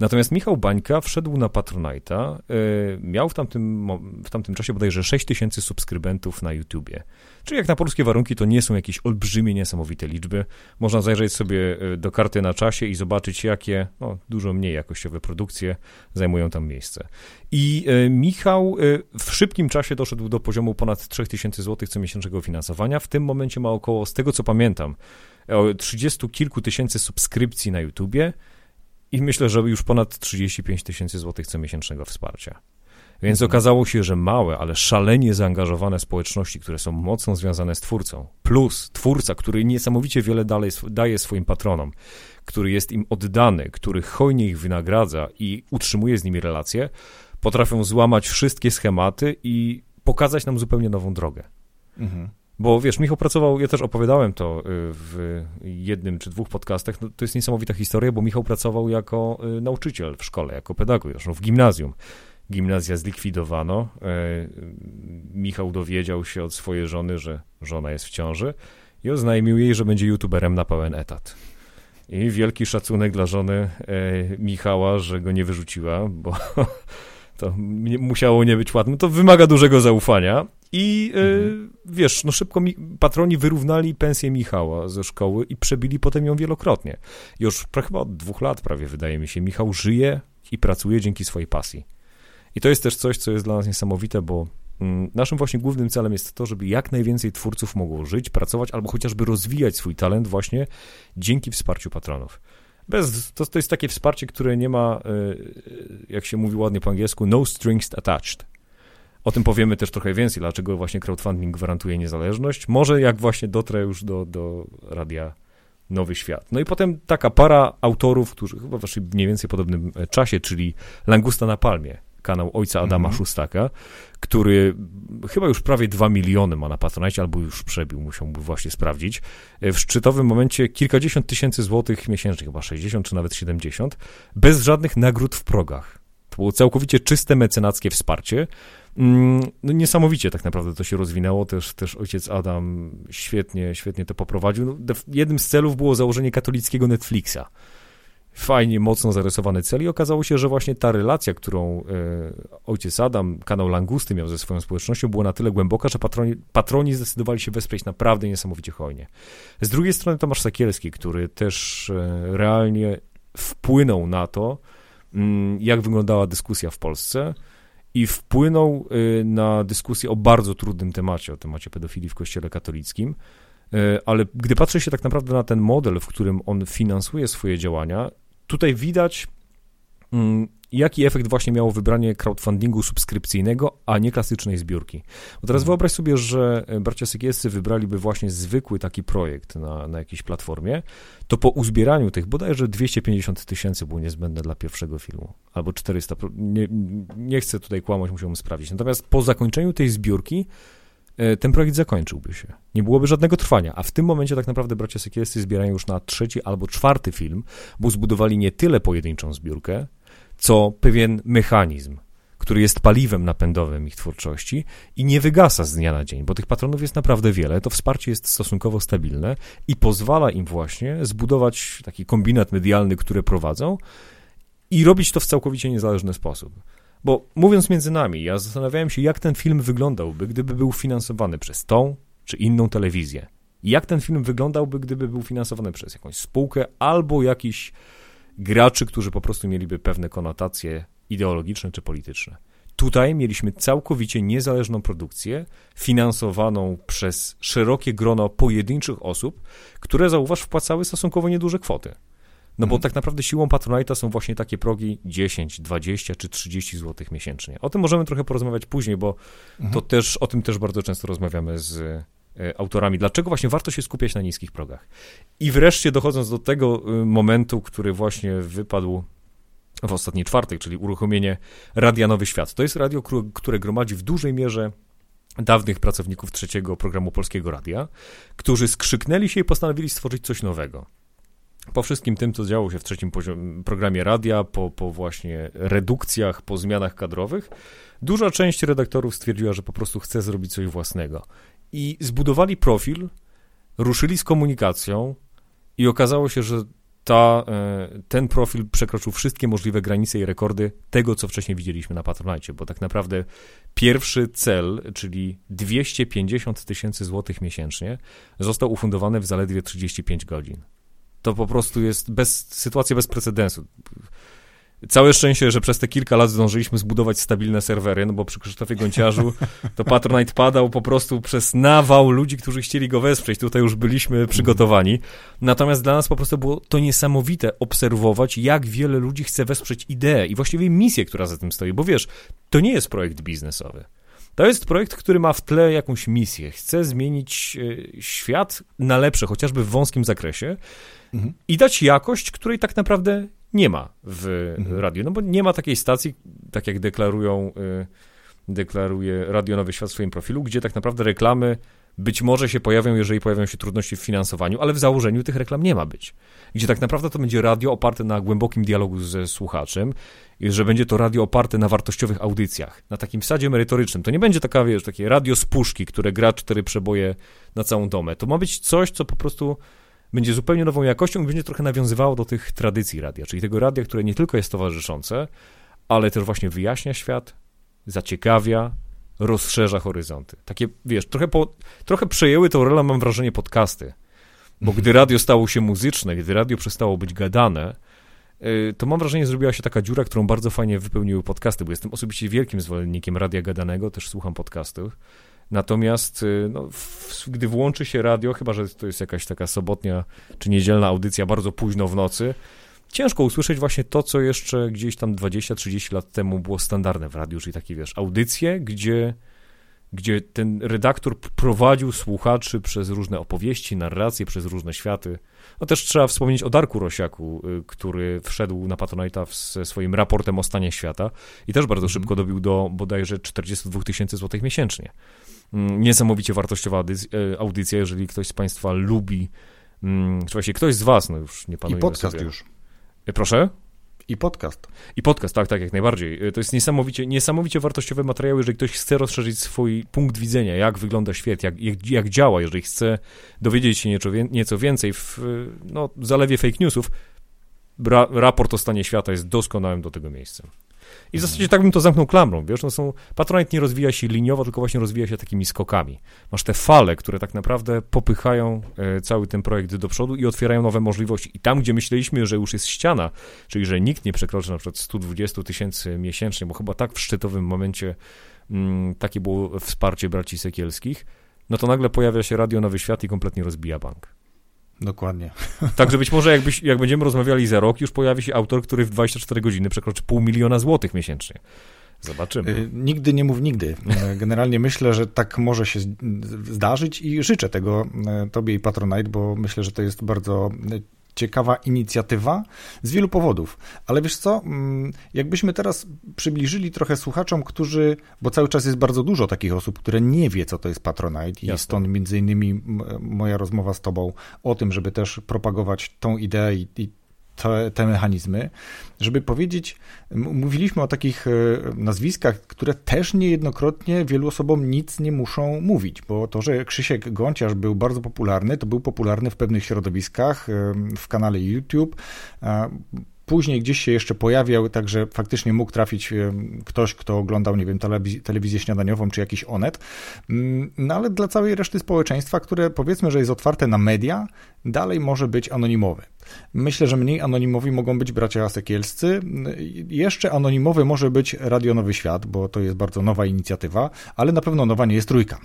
[0.00, 3.88] Natomiast Michał Bańka wszedł na Patronite'a, yy, miał w tamtym,
[4.24, 7.02] w tamtym czasie bodajże 6 tysięcy subskrybentów na YouTubie.
[7.44, 10.44] Czyli jak na polskie warunki to nie są jakieś olbrzymie, niesamowite liczby.
[10.80, 15.20] Można zajrzeć sobie y, do karty na czasie i zobaczyć, jakie no, dużo mniej jakościowe
[15.20, 15.76] produkcje
[16.14, 17.08] zajmują tam miejsce.
[17.52, 22.40] I y, Michał y, w szybkim czasie doszedł do poziomu ponad 3000 zł co miesięcznego
[22.40, 23.00] finansowania.
[23.00, 24.96] W tym momencie ma około, z tego co pamiętam,
[25.48, 28.32] o 30 kilku tysięcy subskrypcji na YouTubie
[29.14, 32.60] i myślę, że już ponad 35 tysięcy złotych co miesięcznego wsparcia.
[33.22, 33.50] Więc mhm.
[33.50, 38.90] okazało się, że małe, ale szalenie zaangażowane społeczności, które są mocno związane z twórcą, plus
[38.92, 41.90] twórca, który niesamowicie wiele dalej, daje swoim patronom,
[42.44, 46.90] który jest im oddany, który hojnie ich wynagradza i utrzymuje z nimi relacje,
[47.40, 51.42] potrafią złamać wszystkie schematy i pokazać nam zupełnie nową drogę.
[51.98, 52.28] Mhm.
[52.58, 54.62] Bo wiesz, Michał pracował, ja też opowiadałem to y,
[54.92, 59.60] w jednym czy dwóch podcastach, no, to jest niesamowita historia, bo Michał pracował jako y,
[59.60, 61.94] nauczyciel w szkole, jako pedagog, już w gimnazjum.
[62.52, 63.88] Gimnazja zlikwidowano.
[63.96, 64.48] Y,
[65.34, 68.54] Michał dowiedział się od swojej żony, że żona jest w ciąży
[69.04, 71.36] i oznajmił jej, że będzie youtuberem na pełen etat.
[72.08, 73.70] I wielki szacunek dla żony
[74.38, 76.36] Michała, że go nie wyrzuciła, bo
[77.36, 77.54] to
[77.98, 78.96] musiało nie być ładne.
[78.96, 81.72] To wymaga dużego zaufania i e, mhm.
[81.86, 86.96] wiesz, no szybko mi, patroni wyrównali pensję Michała ze szkoły i przebili potem ją wielokrotnie.
[87.40, 90.20] Już chyba od dwóch lat prawie, wydaje mi się, Michał żyje
[90.52, 91.84] i pracuje dzięki swojej pasji.
[92.54, 94.46] I to jest też coś, co jest dla nas niesamowite, bo
[94.80, 98.90] mm, naszym właśnie głównym celem jest to, żeby jak najwięcej twórców mogło żyć, pracować albo
[98.90, 100.66] chociażby rozwijać swój talent właśnie
[101.16, 102.40] dzięki wsparciu patronów.
[102.88, 105.10] Bez, to, to jest takie wsparcie, które nie ma, e,
[106.08, 108.46] jak się mówi ładnie po angielsku, no strings attached.
[109.24, 112.68] O tym powiemy też trochę więcej, dlaczego właśnie crowdfunding gwarantuje niezależność.
[112.68, 115.34] Może jak właśnie dotrę już do, do radia
[115.90, 116.52] Nowy Świat.
[116.52, 120.74] No i potem taka para autorów, którzy chyba w mniej więcej podobnym e, czasie, czyli
[121.06, 123.16] Langusta na Palmie, kanał ojca Adama -hmm.
[123.16, 123.70] Szustaka,
[124.20, 124.74] który
[125.30, 129.22] chyba już prawie 2 miliony ma na Patronite, albo już przebił, musiałby właśnie sprawdzić.
[129.60, 133.96] E, w szczytowym momencie kilkadziesiąt tysięcy złotych miesięcznie, chyba 60 czy nawet 70,
[134.36, 135.98] bez żadnych nagród w progach.
[136.30, 138.46] To było całkowicie czyste mecenackie wsparcie.
[138.96, 144.14] Mm, no niesamowicie tak naprawdę to się rozwinęło, też, też ojciec Adam świetnie, świetnie to
[144.14, 144.66] poprowadził.
[144.66, 147.38] No, jednym z celów było założenie katolickiego Netflixa.
[148.34, 151.84] Fajnie, mocno zarysowany cel i okazało się, że właśnie ta relacja, którą e,
[152.66, 156.94] ojciec Adam, kanał Langusty miał ze swoją społecznością, była na tyle głęboka, że patroni, patroni
[156.94, 159.06] zdecydowali się wesprzeć naprawdę niesamowicie hojnie.
[159.60, 163.00] Z drugiej strony Tomasz Sakielski, który też e, realnie
[163.36, 164.58] wpłynął na to,
[165.14, 167.34] mm, jak wyglądała dyskusja w Polsce
[167.94, 173.14] i wpłynął e, na dyskusję o bardzo trudnym temacie, o temacie pedofilii w kościele katolickim,
[173.74, 177.58] e, ale gdy patrzy się tak naprawdę na ten model, w którym on finansuje swoje
[177.58, 178.10] działania,
[178.46, 179.26] tutaj widać,
[180.12, 185.02] mm, jaki efekt właśnie miało wybranie crowdfundingu subskrypcyjnego, a nie klasycznej zbiórki.
[185.40, 185.66] Bo teraz mhm.
[185.66, 190.82] wyobraź sobie, że e, bracia Sekielscy wybraliby właśnie zwykły taki projekt na, na jakiejś platformie,
[191.26, 196.68] to po uzbieraniu tych bodajże 250 tysięcy było niezbędne dla pierwszego filmu, albo 400, nie,
[197.16, 198.70] nie chcę tutaj kłamać, musiałbym sprawdzić.
[198.70, 200.46] Natomiast po zakończeniu tej zbiórki
[201.40, 202.52] ten projekt zakończyłby się.
[202.74, 206.00] Nie byłoby żadnego trwania, a w tym momencie tak naprawdę bracia Sekielscy zbierają już na
[206.00, 207.44] trzeci albo czwarty film,
[207.80, 209.86] bo zbudowali nie tyle pojedynczą zbiórkę,
[210.38, 211.98] co pewien mechanizm,
[212.38, 214.64] który jest paliwem napędowym ich twórczości
[214.96, 218.10] i nie wygasa z dnia na dzień, bo tych patronów jest naprawdę wiele, to wsparcie
[218.10, 219.36] jest stosunkowo stabilne
[219.68, 223.78] i pozwala im właśnie zbudować taki kombinat medialny, który prowadzą
[224.70, 226.52] i robić to w całkowicie niezależny sposób.
[227.04, 231.64] Bo mówiąc między nami, ja zastanawiałem się, jak ten film wyglądałby, gdyby był finansowany przez
[231.64, 233.26] tą czy inną telewizję.
[233.62, 237.72] Jak ten film wyglądałby, gdyby był finansowany przez jakąś spółkę albo jakiś
[238.38, 242.36] graczy, którzy po prostu mieliby pewne konotacje ideologiczne czy polityczne.
[242.76, 249.40] Tutaj mieliśmy całkowicie niezależną produkcję, finansowaną przez szerokie grono pojedynczych osób,
[249.80, 251.94] które, zauważ, wpłacały stosunkowo nieduże kwoty.
[252.58, 252.82] No bo mhm.
[252.82, 257.60] tak naprawdę siłą Patronite'a są właśnie takie progi 10, 20 czy 30 zł miesięcznie.
[257.60, 259.14] O tym możemy trochę porozmawiać później, bo
[259.60, 259.74] mhm.
[259.74, 262.04] to też, o tym też bardzo często rozmawiamy z e,
[262.58, 262.98] autorami.
[262.98, 264.88] Dlaczego właśnie warto się skupiać na niskich progach?
[265.40, 269.04] I wreszcie dochodząc do tego e, momentu, który właśnie wypadł
[269.82, 271.36] w ostatni czwartek, czyli uruchomienie
[271.74, 272.54] Radia Nowy Świat.
[272.54, 273.02] To jest radio,
[273.34, 274.72] które gromadzi w dużej mierze
[275.38, 277.88] dawnych pracowników trzeciego programu Polskiego Radia,
[278.36, 280.86] którzy skrzyknęli się i postanowili stworzyć coś nowego
[281.72, 283.10] po wszystkim tym, co działo się w trzecim
[283.64, 287.50] programie radia, po, po właśnie redukcjach, po zmianach kadrowych,
[288.02, 291.26] duża część redaktorów stwierdziła, że po prostu chce zrobić coś własnego.
[291.72, 293.08] I zbudowali profil,
[293.78, 295.14] ruszyli z komunikacją
[295.78, 296.64] i okazało się, że
[297.04, 302.02] ta, e, ten profil przekroczył wszystkie możliwe granice i rekordy tego, co wcześniej widzieliśmy na
[302.02, 303.24] Patronite, bo tak naprawdę
[303.74, 307.98] pierwszy cel, czyli 250 tysięcy złotych miesięcznie,
[308.40, 310.62] został ufundowany w zaledwie 35 godzin.
[311.24, 313.64] To po prostu jest bez, sytuacja bez precedensu.
[314.88, 318.76] Całe szczęście, że przez te kilka lat zdążyliśmy zbudować stabilne serwery, no bo przy Krzysztofie
[318.76, 319.32] Gonciarzu
[319.76, 323.38] to Patronite padał po prostu przez nawał ludzi, którzy chcieli go wesprzeć.
[323.38, 325.00] Tutaj już byliśmy przygotowani.
[325.40, 330.26] Natomiast dla nas po prostu było to niesamowite obserwować, jak wiele ludzi chce wesprzeć ideę
[330.26, 331.72] i właściwie misję, która za tym stoi.
[331.72, 332.08] Bo wiesz,
[332.50, 333.84] to nie jest projekt biznesowy.
[334.34, 336.50] To jest projekt, który ma w tle jakąś misję.
[336.50, 337.58] Chce zmienić
[337.96, 340.56] e, świat na lepsze, chociażby w wąskim zakresie
[341.14, 341.32] mhm.
[341.48, 344.80] i dać jakość, której tak naprawdę nie ma w mhm.
[344.80, 345.04] radiu.
[345.04, 346.14] No bo nie ma takiej stacji,
[346.52, 347.86] tak jak deklarują, e,
[348.48, 351.56] deklaruje Radio Nowy Świat w swoim profilu, gdzie tak naprawdę reklamy
[351.98, 355.62] być może się pojawią, jeżeli pojawią się trudności w finansowaniu, ale w założeniu tych reklam
[355.62, 356.14] nie ma być.
[356.54, 359.92] Gdzie tak naprawdę to będzie radio oparte na głębokim dialogu ze słuchaczem,
[360.40, 364.02] że będzie to radio oparte na wartościowych audycjach, na takim wsadzie merytorycznym.
[364.02, 367.14] To nie będzie taka, wiesz, takie radio z puszki, które gra cztery przeboje
[367.54, 368.16] na całą domę.
[368.16, 369.56] To ma być coś, co po prostu
[370.12, 373.84] będzie zupełnie nową jakością i będzie trochę nawiązywało do tych tradycji radia, czyli tego radia,
[373.84, 375.28] które nie tylko jest towarzyszące,
[375.88, 377.36] ale też właśnie wyjaśnia świat,
[377.86, 378.70] zaciekawia,
[379.18, 380.36] rozszerza horyzonty.
[380.44, 383.92] Takie, wiesz, trochę, po, trochę przejęły tą rolę, mam wrażenie, podcasty.
[384.60, 387.76] Bo gdy radio stało się muzyczne, gdy radio przestało być gadane,
[388.42, 391.92] y, to mam wrażenie, zrobiła się taka dziura, którą bardzo fajnie wypełniły podcasty, bo jestem
[391.92, 394.96] osobiście wielkim zwolennikiem radia gadanego, też słucham podcastów.
[395.50, 400.04] Natomiast y, no, w, gdy włączy się radio, chyba że to jest jakaś taka sobotnia
[400.38, 402.34] czy niedzielna audycja bardzo późno w nocy,
[402.94, 407.40] ciężko usłyszeć właśnie to, co jeszcze gdzieś tam 20-30 lat temu było standardne w radiu,
[407.40, 409.14] czyli takie, wiesz, audycje, gdzie,
[409.92, 415.18] gdzie ten redaktor prowadził słuchaczy przez różne opowieści, narracje, przez różne światy.
[415.60, 420.38] No też trzeba wspomnieć o Darku Rosiaku, y, który wszedł na Patronite'a ze swoim raportem
[420.38, 421.10] o stanie świata
[421.48, 421.92] i też bardzo mhm.
[421.92, 424.92] szybko dobił do bodajże 42 tysięcy złotych miesięcznie.
[425.52, 429.30] Mm, niesamowicie wartościowa y, audycja, jeżeli ktoś z Państwa lubi,
[429.82, 432.24] mm, czy właściwie ktoś z Was, no już nie panuje I podcast sobie.
[432.24, 432.53] już.
[433.06, 433.48] E, proszę?
[434.08, 434.66] I podcast.
[434.96, 436.26] I podcast, tak, tak, jak najbardziej.
[436.26, 440.78] E, to jest niesamowicie, niesamowicie wartościowy materiał, jeżeli ktoś chce rozszerzyć swój punkt widzenia, jak
[440.78, 442.98] wygląda świat, jak, jak, jak działa, jeżeli chce
[443.40, 445.18] dowiedzieć się nieco, nieco więcej w
[445.64, 446.90] no, zalewie fake newsów.
[447.86, 450.50] ra raport o stanie świata jest doskonałym do tego miejscem.
[451.12, 454.06] I w zasadzie tak bym to zamknął klamrą, wiesz, no są, Patronite nie rozwija się
[454.06, 456.00] liniowo, tylko właśnie rozwija się takimi skokami.
[456.32, 460.62] Masz te fale, które tak naprawdę popychają e, cały ten projekt do przodu i otwierają
[460.62, 461.30] nowe możliwości.
[461.34, 463.10] I tam, gdzie myśleliśmy, że już jest ściana,
[463.48, 467.44] czyli że nikt nie przekroczy na przykład 120 tysięcy miesięcznie, bo chyba tak w szczytowym
[467.44, 467.94] momencie
[468.50, 471.06] mm, takie było wsparcie braci Sekielskich,
[471.50, 474.23] no to nagle pojawia się Radio Nowy Świat i kompletnie rozbija bank.
[474.80, 475.30] Dokładnie.
[475.76, 478.90] Także być może jakbyś, jak będziemy rozmawiali za rok, już pojawi się autor, który w
[478.90, 481.40] 24 godziny przekroczy pół miliona złotych miesięcznie.
[482.00, 482.50] Zobaczymy.
[482.50, 483.76] Y, nigdy nie mów nigdy.
[484.16, 485.80] Generalnie myślę, że tak może się
[486.44, 487.86] zdarzyć i życzę tego
[488.26, 490.50] y, tobie i Patronite, bo myślę, że to jest bardzo
[491.14, 492.42] ciekawa inicjatywa
[492.82, 493.58] z wielu powodów.
[493.86, 499.02] Ale wiesz co, mm, jakbyśmy teraz przybliżyli trochę słuchaczom, którzy, bo cały czas jest bardzo
[499.02, 501.54] dużo takich osób, które nie wie, co to jest Patronite Jasne.
[501.54, 502.62] i stąd między innymi
[503.00, 507.03] moja rozmowa z tobą o tym, żeby też propagować tą ideę i, i
[507.36, 508.50] te, te, mechanizmy,
[509.00, 509.76] żeby powiedzieć,
[510.14, 511.30] mówiliśmy o takich e,
[511.76, 517.54] nazwiskach, które też niejednokrotnie wielu osobom nic nie muszą mówić, bo to, że Krzysiek Gąciarz
[517.54, 520.46] był bardzo popularny, to był popularny w pewnych środowiskach,
[520.96, 521.96] w kanale YouTube,
[523.26, 526.12] Później gdzieś się jeszcze pojawiał, także faktycznie mógł trafić
[526.64, 527.78] ktoś, kto oglądał, nie wiem,
[528.24, 529.78] telewizję, śniadaniową czy jakiś onet.
[530.30, 534.26] Mm, no ale dla całej reszty społeczeństwa, które powiedzmy, że jest otwarte na media,
[534.64, 536.02] dalej może być anonimowy.
[536.54, 539.20] Myślę, że mniej anonimowi mogą być bracia Sekielscy.
[539.88, 544.40] Jeszcze anonimowy może być Radio Nowy Świat, bo to jest bardzo nowa inicjatywa, ale na
[544.40, 545.38] pewno nowa nie jest trójka.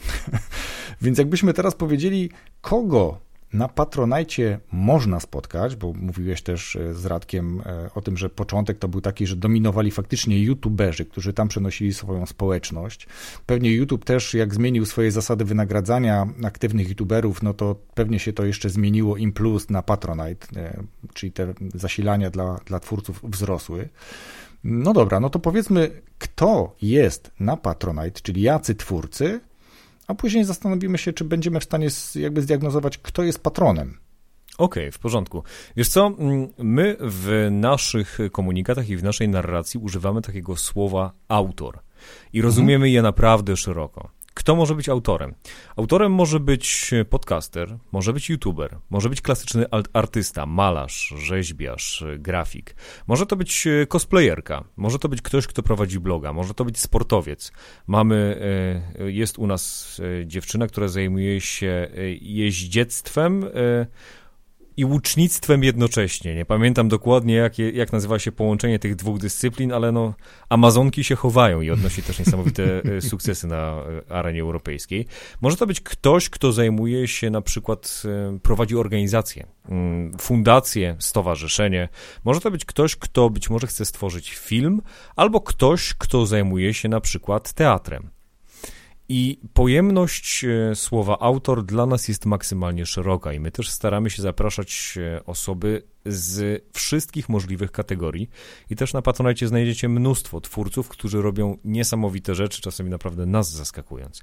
[1.01, 2.29] Więc jakbyśmy teraz powiedzieli,
[2.61, 8.29] kogo na Patronajcie można spotkać, bo mówiłeś też e, z Radkiem e, o tym, że
[8.29, 13.07] początek to był taki, że dominowali faktycznie youtuberzy, którzy tam przenosili swoją społeczność.
[13.45, 18.45] Pewnie YouTube też, jak zmienił swoje zasady wynagradzania aktywnych youtuberów, no to pewnie się to
[18.45, 20.83] jeszcze zmieniło im plus na Patronite, e,
[21.13, 23.89] czyli te zasilania dla, dla twórców wzrosły.
[24.63, 29.39] No dobra, no to powiedzmy, kto jest na Patronite, czyli jacy twórcy,
[30.09, 33.97] a później zastanowimy się, czy będziemy w stanie jakby zdiagnozować, kto jest patronem.
[34.57, 35.43] Okej, okay, w porządku.
[35.75, 41.79] Wiesz co, mm, my w naszych komunikatach i w naszej narracji używamy takiego słowa autor
[42.33, 42.93] i rozumiemy mhm.
[42.93, 44.09] je naprawdę szeroko.
[44.39, 45.36] Kto może być autorem?
[45.75, 52.75] Autorem może być podcaster, może być youtuber, może być klasyczny artysta, malarz, rzeźbiarz, grafik.
[53.08, 56.80] Może to być e, cosplayerka, może to być ktoś, kto prowadzi bloga, może to być
[56.80, 57.52] sportowiec.
[57.88, 58.41] Mamy,
[58.99, 61.88] e, jest u nas e, dziewczyna, która zajmuje się
[62.21, 63.45] jeździectwem
[64.79, 66.35] i łucznictwem jednocześnie.
[66.35, 70.13] Nie pamiętam dokładnie, jak, jak nazywa się połączenie tych dwóch dyscyplin, ale no,
[70.49, 75.05] Amazonki się chowają i odnosi też niesamowite e, sukcesy na e, arenie europejskiej.
[75.41, 81.89] Może to być ktoś, kto zajmuje się na przykład, e, prowadzi organizację, mm, fundację, stowarzyszenie.
[82.23, 84.81] Może to być ktoś, kto być może chce stworzyć film,
[85.15, 88.09] albo ktoś, kto zajmuje się na przykład teatrem.
[89.11, 94.21] I pojemność e, słowa autor dla nas jest maksymalnie szeroka i my też staramy się
[94.21, 98.29] zapraszać e, osoby z wszystkich możliwych kategorii.
[98.69, 104.21] I też na Patronite znajdziecie mnóstwo twórców, którzy robią niesamowite rzeczy, czasami naprawdę nas zaskakując.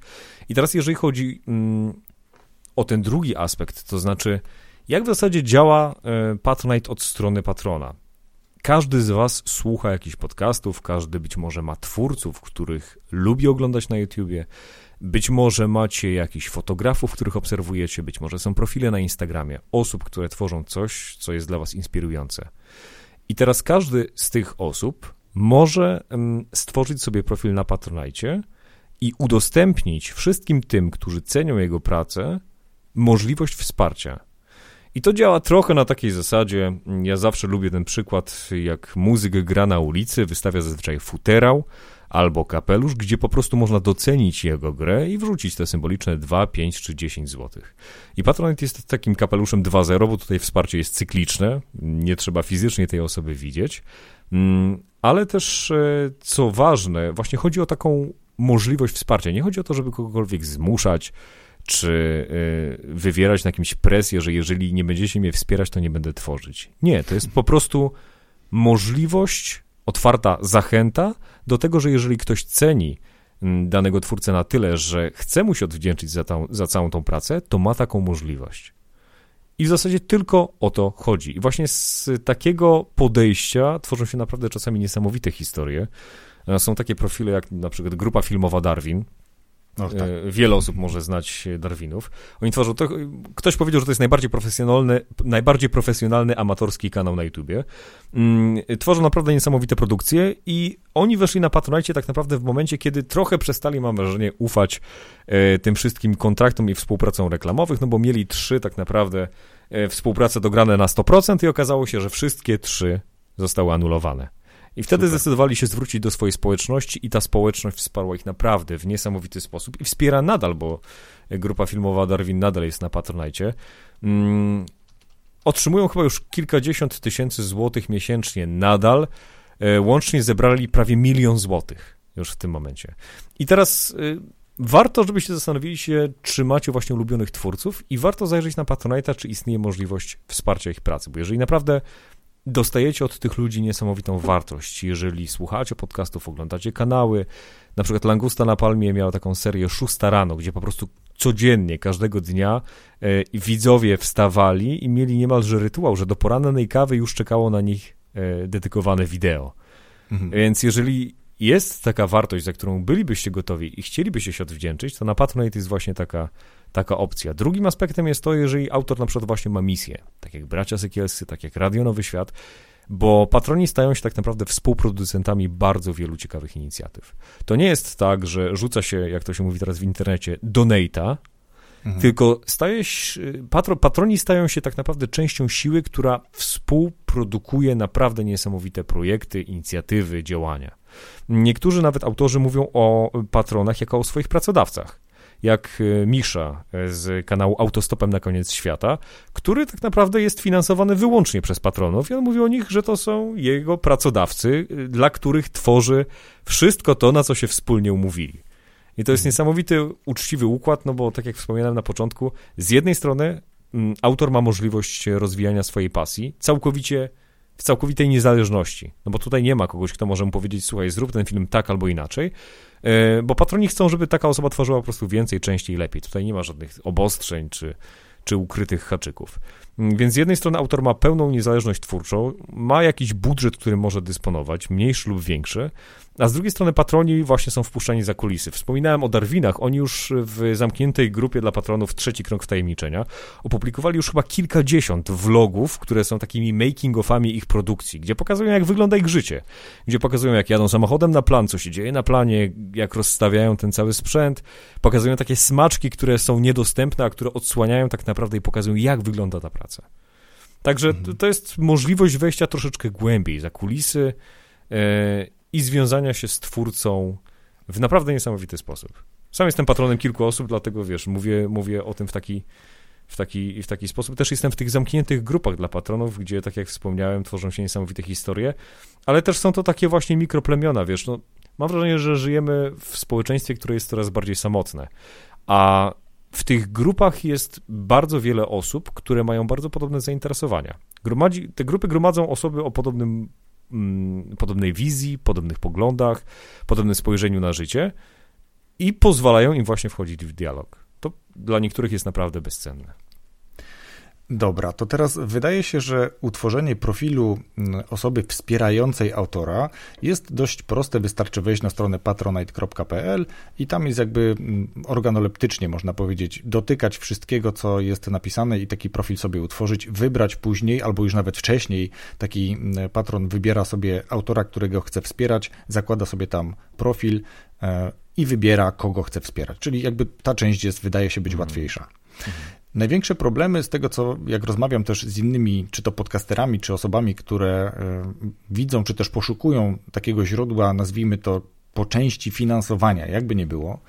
[0.49, 2.01] I teraz jeżeli chodzi mm,
[2.77, 4.41] o ten drugi aspekt, to znaczy
[4.89, 7.95] jak w zasadzie działa e, Patronite od strony patrona.
[8.67, 13.97] Każdy z Was słucha jakichś podcastów, każdy być może ma twórców, których lubi oglądać na
[13.97, 14.47] YouTubie.
[15.01, 20.29] Być może macie jakichś fotografów, których obserwujecie, być może są profile na Instagramie osób, które
[20.29, 22.49] tworzą coś, co jest dla Was inspirujące.
[23.29, 26.05] I teraz każdy z tych osób może
[26.55, 28.43] stworzyć sobie profil na Patronite
[29.01, 32.41] i udostępnić wszystkim tym, którzy cenią jego pracę,
[32.95, 34.26] możliwość wsparcia.
[34.97, 36.79] I to działa trochę na takiej zasadzie.
[37.03, 41.65] Ja zawsze lubię ten przykład, jak muzyk gra na ulicy, wystawia zazwyczaj futerał
[42.09, 46.81] albo kapelusz, gdzie po prostu można docenić jego grę i wrzucić te symboliczne 2, 5
[46.81, 47.63] czy 10 zł.
[48.17, 53.01] I Patronite jest takim kapeluszem 2.0, bo tutaj wsparcie jest cykliczne, nie trzeba fizycznie tej
[53.01, 53.83] osoby widzieć,
[54.33, 59.31] mm, ale też, e, co ważne, właśnie chodzi o taką możliwość wsparcia.
[59.31, 61.13] Nie chodzi o to, żeby kogokolwiek zmuszać,
[61.67, 61.89] czy
[62.85, 66.71] y, wywierać na kimś presję, że jeżeli nie będziecie mnie wspierać, to nie będę tworzyć.
[66.83, 67.93] Nie, to jest po prostu
[68.51, 71.15] możliwość, otwarta zachęta
[71.47, 72.99] do tego, że jeżeli ktoś ceni
[73.43, 77.41] mm, danego twórcę na tyle, że chce mu się odwdzięczyć za, za całą tą pracę,
[77.41, 78.75] to ma taką możliwość.
[79.59, 81.37] I w zasadzie tylko o to chodzi.
[81.37, 85.87] I właśnie z takiego podejścia tworzą się naprawdę czasami niesamowite historie.
[86.59, 89.05] Są takie profile jak na przykład grupa filmowa Darwin,
[89.79, 90.01] no, tak.
[90.01, 92.11] E, wiele osób może znać Darwinów.
[92.41, 92.89] Oni tworzą to,
[93.35, 97.65] ktoś powiedział, że to jest najbardziej profesjonalny, najbardziej profesjonalny amatorski kanał na YouTubie.
[98.15, 103.03] Mm, tworzą naprawdę niesamowite produkcje i oni weszli na Patronite tak naprawdę w momencie, kiedy
[103.03, 104.81] trochę przestali, mam wrażenie, ufać
[105.27, 109.29] e, tym wszystkim kontraktom i współpracom reklamowych, no bo mieli trzy tak naprawdę
[109.71, 113.01] e, współprace dograne na 100% i okazało się, że wszystkie trzy
[113.37, 114.36] zostały anulowane.
[114.77, 115.19] I wtedy Super.
[115.19, 119.81] zdecydowali się zwrócić do swojej społeczności i ta społeczność wsparła ich naprawdę w niesamowity sposób
[119.81, 120.81] i wspiera nadal, bo
[121.31, 123.55] grupa filmowa Darwin nadal jest na Patronite.
[124.03, 124.67] Mm,
[125.45, 129.09] otrzymują chyba już kilkadziesiąt tysięcy złotych miesięcznie nadal.
[129.59, 132.95] E, łącznie zebrali prawie milion złotych już w tym momencie.
[133.39, 134.21] I teraz y,
[134.59, 139.29] warto, żebyście zastanowili się, czy macie właśnie ulubionych twórców i warto zajrzeć na Patronite, czy
[139.29, 141.81] istnieje możliwość wsparcia ich pracy, bo jeżeli naprawdę
[142.47, 144.85] dostajecie od tych ludzi niesamowitą wartość.
[144.85, 147.27] Jeżeli słuchacie podcastów, oglądacie kanały,
[147.77, 152.21] na przykład Langusta na Palmie miała taką serię Szósta rano, gdzie po prostu codziennie, każdego
[152.21, 152.63] dnia
[153.03, 157.97] e, widzowie wstawali i mieli niemalże rytuał, że do porannej kawy już czekało na nich
[158.15, 159.53] e, dedykowane wideo.
[160.13, 160.31] Mhm.
[160.31, 165.15] Więc jeżeli jest taka wartość, za którą bylibyście gotowi i chcielibyście się odwdzięczyć, to na
[165.15, 166.29] Patronite jest właśnie taka
[166.77, 167.35] taka opcja.
[167.35, 171.27] Drugim aspektem jest to, jeżeli autor na przykład właśnie ma misję, tak jak Bracia Sekielscy,
[171.27, 172.33] tak jak Radio Nowy Świat,
[172.89, 177.17] bo patroni stają się tak naprawdę współproducentami bardzo wielu ciekawych inicjatyw.
[177.45, 181.19] To nie jest tak, że rzuca się, jak to się mówi teraz w internecie, donata,
[181.85, 182.03] mhm.
[182.03, 188.85] tylko staje się, patro, patroni stają się tak naprawdę częścią siły, która współprodukuje naprawdę niesamowite
[188.85, 190.77] projekty, inicjatywy, działania.
[191.29, 195.06] Niektórzy nawet autorzy mówią o patronach jako o swoich pracodawcach
[195.43, 198.99] jak e, Misza e, z kanału Autostopem na koniec świata,
[199.33, 202.97] który tak naprawdę jest finansowany wyłącznie przez patronów i on mówi o nich, że to
[202.97, 206.07] są jego pracodawcy, e, dla których tworzy
[206.45, 208.43] wszystko to, na co się wspólnie umówili.
[208.99, 209.29] I to jest mhm.
[209.29, 213.41] niesamowity, uczciwy układ, no bo tak jak wspomniałem na początku, z jednej strony
[213.75, 217.09] mm, autor ma możliwość rozwijania swojej pasji, całkowicie
[217.57, 218.93] w całkowitej niezależności.
[219.07, 221.71] No bo tutaj nie ma kogoś, kto może mu powiedzieć, słuchaj, zrób ten film tak
[221.71, 222.31] albo inaczej,
[222.83, 226.03] e, bo patroni chcą, żeby taka osoba tworzyła po prostu więcej, częściej, lepiej.
[226.03, 227.75] Tutaj nie ma żadnych obostrzeń czy,
[228.25, 229.39] czy ukrytych haczyków.
[229.79, 234.71] Więc z jednej strony autor ma pełną niezależność twórczą, ma jakiś budżet, którym może dysponować,
[234.71, 235.71] mniejszy lub większy,
[236.19, 238.51] a z drugiej strony patroni właśnie są wpuszczani za kulisy.
[238.51, 243.05] Wspominałem o Darwinach, oni już w zamkniętej grupie dla patronów Trzeci Krąg Wtajemniczenia
[243.45, 248.97] opublikowali już chyba kilkadziesiąt vlogów, które są takimi making-offami ich produkcji, gdzie pokazują jak wygląda
[248.97, 249.43] ich życie,
[249.87, 253.73] gdzie pokazują jak jadą samochodem na plan, co się dzieje na planie, jak rozstawiają ten
[253.73, 254.43] cały sprzęt,
[254.81, 259.41] pokazują takie smaczki, które są niedostępne, a które odsłaniają tak naprawdę i pokazują jak wygląda
[259.41, 259.66] ta praca.
[260.63, 261.17] Także mhm.
[261.17, 264.13] to jest możliwość wejścia troszeczkę głębiej za kulisy,
[264.71, 264.77] yy,
[265.53, 267.17] i związania się z twórcą
[267.69, 269.05] w naprawdę niesamowity sposób.
[269.33, 272.45] Sam jestem patronem kilku osób, dlatego wiesz, mówię, mówię o tym w taki,
[273.07, 274.17] w, taki, w taki sposób.
[274.17, 278.03] Też jestem w tych zamkniętych grupach dla patronów, gdzie, tak jak wspomniałem, tworzą się niesamowite
[278.03, 278.55] historie,
[279.07, 281.19] ale też są to takie właśnie mikroplemiona, wiesz, no,
[281.59, 284.89] mam wrażenie, że żyjemy w społeczeństwie, które jest coraz bardziej samotne,
[285.47, 285.93] a
[286.37, 290.79] w tych grupach jest bardzo wiele osób, które mają bardzo podobne zainteresowania.
[291.05, 293.29] Gromadzi, te grupy gromadzą osoby o podobnym
[293.73, 296.25] Mm, podobnej wizji, podobnych poglądach,
[296.67, 297.93] podobnym spojrzeniu na życie
[298.79, 300.87] i pozwalają im właśnie wchodzić w dialog.
[301.01, 302.93] To dla niektórych jest naprawdę bezcenne.
[304.31, 309.71] Dobra, to teraz wydaje się, że utworzenie profilu mm, osoby wspierającej autora
[310.03, 311.01] jest dość proste.
[311.01, 313.27] Wystarczy wejść na stronę patronite.pl
[313.59, 318.91] i tam jest jakby mm, organoleptycznie, można powiedzieć, dotykać wszystkiego, co jest napisane i taki
[318.91, 321.91] profil sobie utworzyć, wybrać później albo już nawet wcześniej.
[322.19, 327.21] Taki mm, patron wybiera sobie autora, którego chce wspierać, zakłada sobie tam profil
[327.63, 329.59] e, i wybiera, kogo chce wspierać.
[329.59, 331.49] Czyli jakby ta część jest, wydaje się być mhm.
[331.49, 331.89] łatwiejsza.
[332.19, 332.35] Mhm.
[332.75, 337.15] Największe problemy z tego, co jak rozmawiam też z innymi, czy to podcasterami, czy osobami,
[337.15, 338.13] które e,
[338.51, 341.43] widzą, czy też poszukują takiego źródła, nazwijmy to
[341.75, 343.81] po części finansowania, jakby nie było,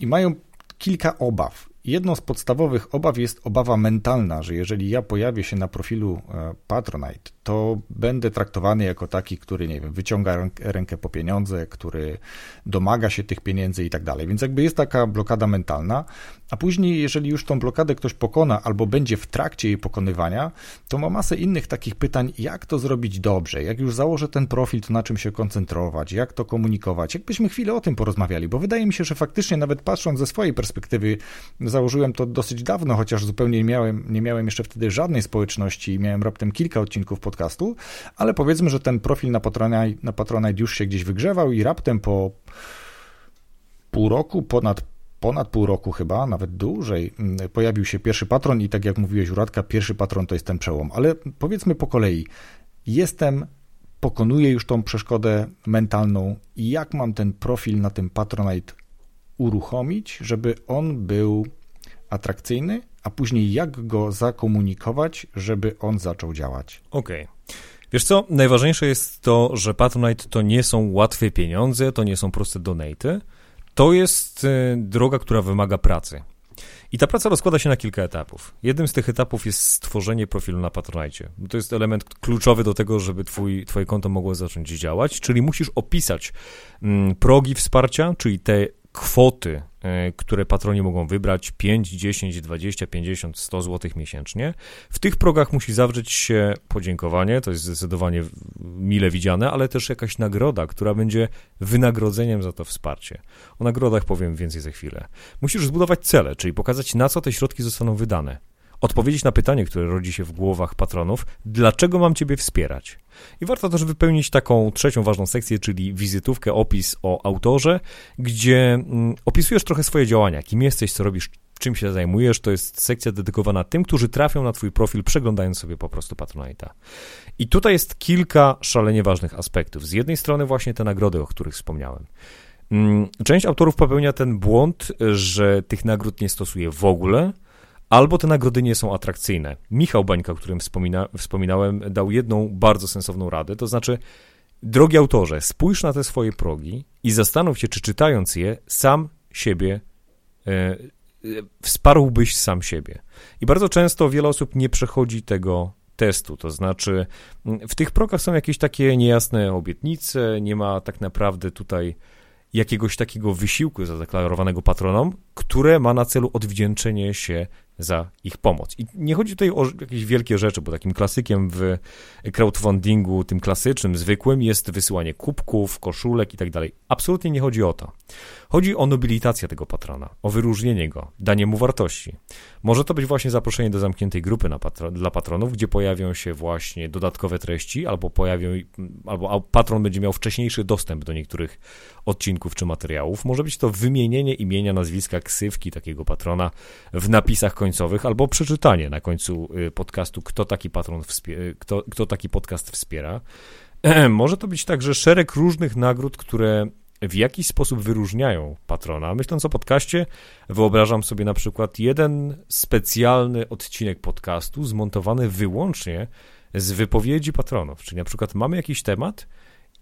[0.00, 0.34] i mają
[0.78, 1.68] kilka obaw.
[1.84, 6.54] Jedną z podstawowych obaw jest obawa mentalna, że jeżeli ja pojawię się na profilu e,
[6.66, 12.18] Patronite, to będę traktowany jako taki, który, nie wiem, wyciąga rękę po pieniądze, który
[12.66, 14.26] domaga się tych pieniędzy i tak dalej.
[14.26, 16.04] Więc jakby jest taka blokada mentalna,
[16.54, 20.50] a później, jeżeli już tą blokadę ktoś pokona albo będzie w trakcie jej pokonywania,
[20.88, 24.80] to ma masę innych takich pytań, jak to zrobić dobrze, jak już założę ten profil,
[24.80, 27.14] to na czym się koncentrować, jak to komunikować.
[27.14, 30.54] Jakbyśmy chwilę o tym porozmawiali, bo wydaje mi się, że faktycznie nawet patrząc ze swojej
[30.54, 31.16] perspektywy,
[31.60, 35.98] założyłem to dosyć dawno, chociaż zupełnie nie miałem, nie miałem jeszcze wtedy żadnej społeczności i
[35.98, 37.76] miałem raptem kilka odcinków podcastu,
[38.16, 42.00] ale powiedzmy, że ten profil na Patronite, na Patronite już się gdzieś wygrzewał i raptem
[42.00, 42.30] po
[43.90, 44.93] pół roku, ponad
[45.24, 49.30] ponad pół roku chyba, nawet dłużej, mm, pojawił się pierwszy patron i tak jak mówiłeś,
[49.30, 50.90] Uradka, pierwszy patron to jest ten przełom.
[50.94, 52.26] Ale powiedzmy po kolei,
[52.86, 53.46] jestem,
[54.00, 58.72] pokonuję już tą przeszkodę mentalną i jak mam ten profil na tym Patronite
[59.38, 61.46] uruchomić, żeby on był
[62.10, 66.80] atrakcyjny, a później jak go zakomunikować, żeby on zaczął działać.
[66.90, 67.22] Okej.
[67.22, 67.34] Okay.
[67.92, 72.30] Wiesz co, najważniejsze jest to, że Patronite to nie są łatwe pieniądze, to nie są
[72.30, 73.20] proste donaty.
[73.74, 76.22] To jest y, droga, która wymaga pracy.
[76.92, 78.54] I ta praca rozkłada się na kilka etapów.
[78.62, 81.28] Jednym z tych etapów jest stworzenie profilu na Patronite.
[81.50, 85.70] To jest element kluczowy do tego, żeby twój, twoje konto mogło zacząć działać, czyli musisz
[85.74, 86.32] opisać
[86.82, 93.38] mm, progi wsparcia, czyli te kwoty, e, które patroni mogą wybrać 5, 10, 20, 50,
[93.38, 94.54] 100 zł miesięcznie.
[94.90, 98.24] W tych progach musi zawrzeć się podziękowanie, to jest zdecydowanie
[98.60, 101.28] mile widziane, ale też jakaś nagroda, która będzie
[101.60, 103.20] wynagrodzeniem za to wsparcie.
[103.58, 105.08] O nagrodach powiem więcej za chwilę.
[105.40, 109.86] Musisz zbudować cele, czyli pokazać na co te środki zostaną wydane odpowiedzieć na pytanie, które
[109.86, 112.98] rodzi się w głowach patronów, dlaczego mam Ciebie wspierać?
[113.40, 117.80] I warto też wypełnić taką trzecią ważną sekcję, czyli wizytówkę, opis o autorze,
[118.18, 122.40] gdzie mm, opisujesz trochę swoje działania, kim jesteś, co robisz, czym się zajmujesz.
[122.40, 126.68] To jest sekcja dedykowana tym, którzy trafią na Twój profil, przeglądając sobie po prostu Patronite'a.
[127.38, 129.86] I tutaj jest kilka szalenie ważnych aspektów.
[129.86, 132.06] Z jednej strony właśnie te nagrody, o których wspomniałem.
[132.70, 137.32] Mm, część autorów popełnia ten błąd, że tych nagród nie stosuje w ogóle,
[137.94, 139.56] albo te nagrody nie są atrakcyjne.
[139.70, 143.98] Michał Bańka, o którym wspomina, wspominałem, dał jedną bardzo sensowną radę, to znaczy,
[144.62, 149.80] drogi autorze, spójrz na te swoje progi i zastanów się, czy czytając je, sam siebie
[150.46, 150.78] e, e,
[151.62, 153.02] wsparłbyś sam siebie.
[153.40, 157.06] I bardzo często wiele osób nie przechodzi tego testu, to znaczy
[157.68, 161.94] w tych progach są jakieś takie niejasne obietnice, nie ma tak naprawdę tutaj
[162.54, 167.46] jakiegoś takiego wysiłku zadeklarowanego patronom, które ma na celu odwdzięczenie się
[167.78, 168.74] za ich pomoc.
[168.78, 171.78] I nie chodzi tutaj o jakieś wielkie rzeczy, bo takim klasykiem w
[172.32, 176.74] crowdfundingu, tym klasycznym, zwykłym, jest wysyłanie kubków, koszulek i tak dalej.
[176.88, 177.92] Absolutnie nie chodzi o to.
[178.48, 182.16] Chodzi o nobilitację tego patrona, o wyróżnienie go, danie mu wartości.
[182.62, 186.88] Może to być właśnie zaproszenie do zamkniętej grupy patro dla patronów, gdzie pojawią się właśnie
[186.88, 188.48] dodatkowe treści, albo pojawią,
[189.06, 191.58] albo patron będzie miał wcześniejszy dostęp do niektórych
[192.06, 193.24] odcinków czy materiałów.
[193.24, 196.50] Może być to wymienienie imienia, nazwiska, ksywki takiego patrona
[196.92, 201.02] w napisach końcowych, albo przeczytanie na końcu y, podcastu, kto taki patron,
[201.58, 203.20] kto, kto taki podcast wspiera.
[204.10, 206.66] Może to być także szereg różnych nagród, które
[207.02, 209.14] w jakiś sposób wyróżniają patrona.
[209.14, 210.06] Myśląc o podcaście,
[210.48, 216.06] wyobrażam sobie na przykład jeden specjalny odcinek podcastu zmontowany wyłącznie
[216.54, 217.82] z wypowiedzi patronów.
[217.82, 219.26] Czyli na przykład mamy jakiś temat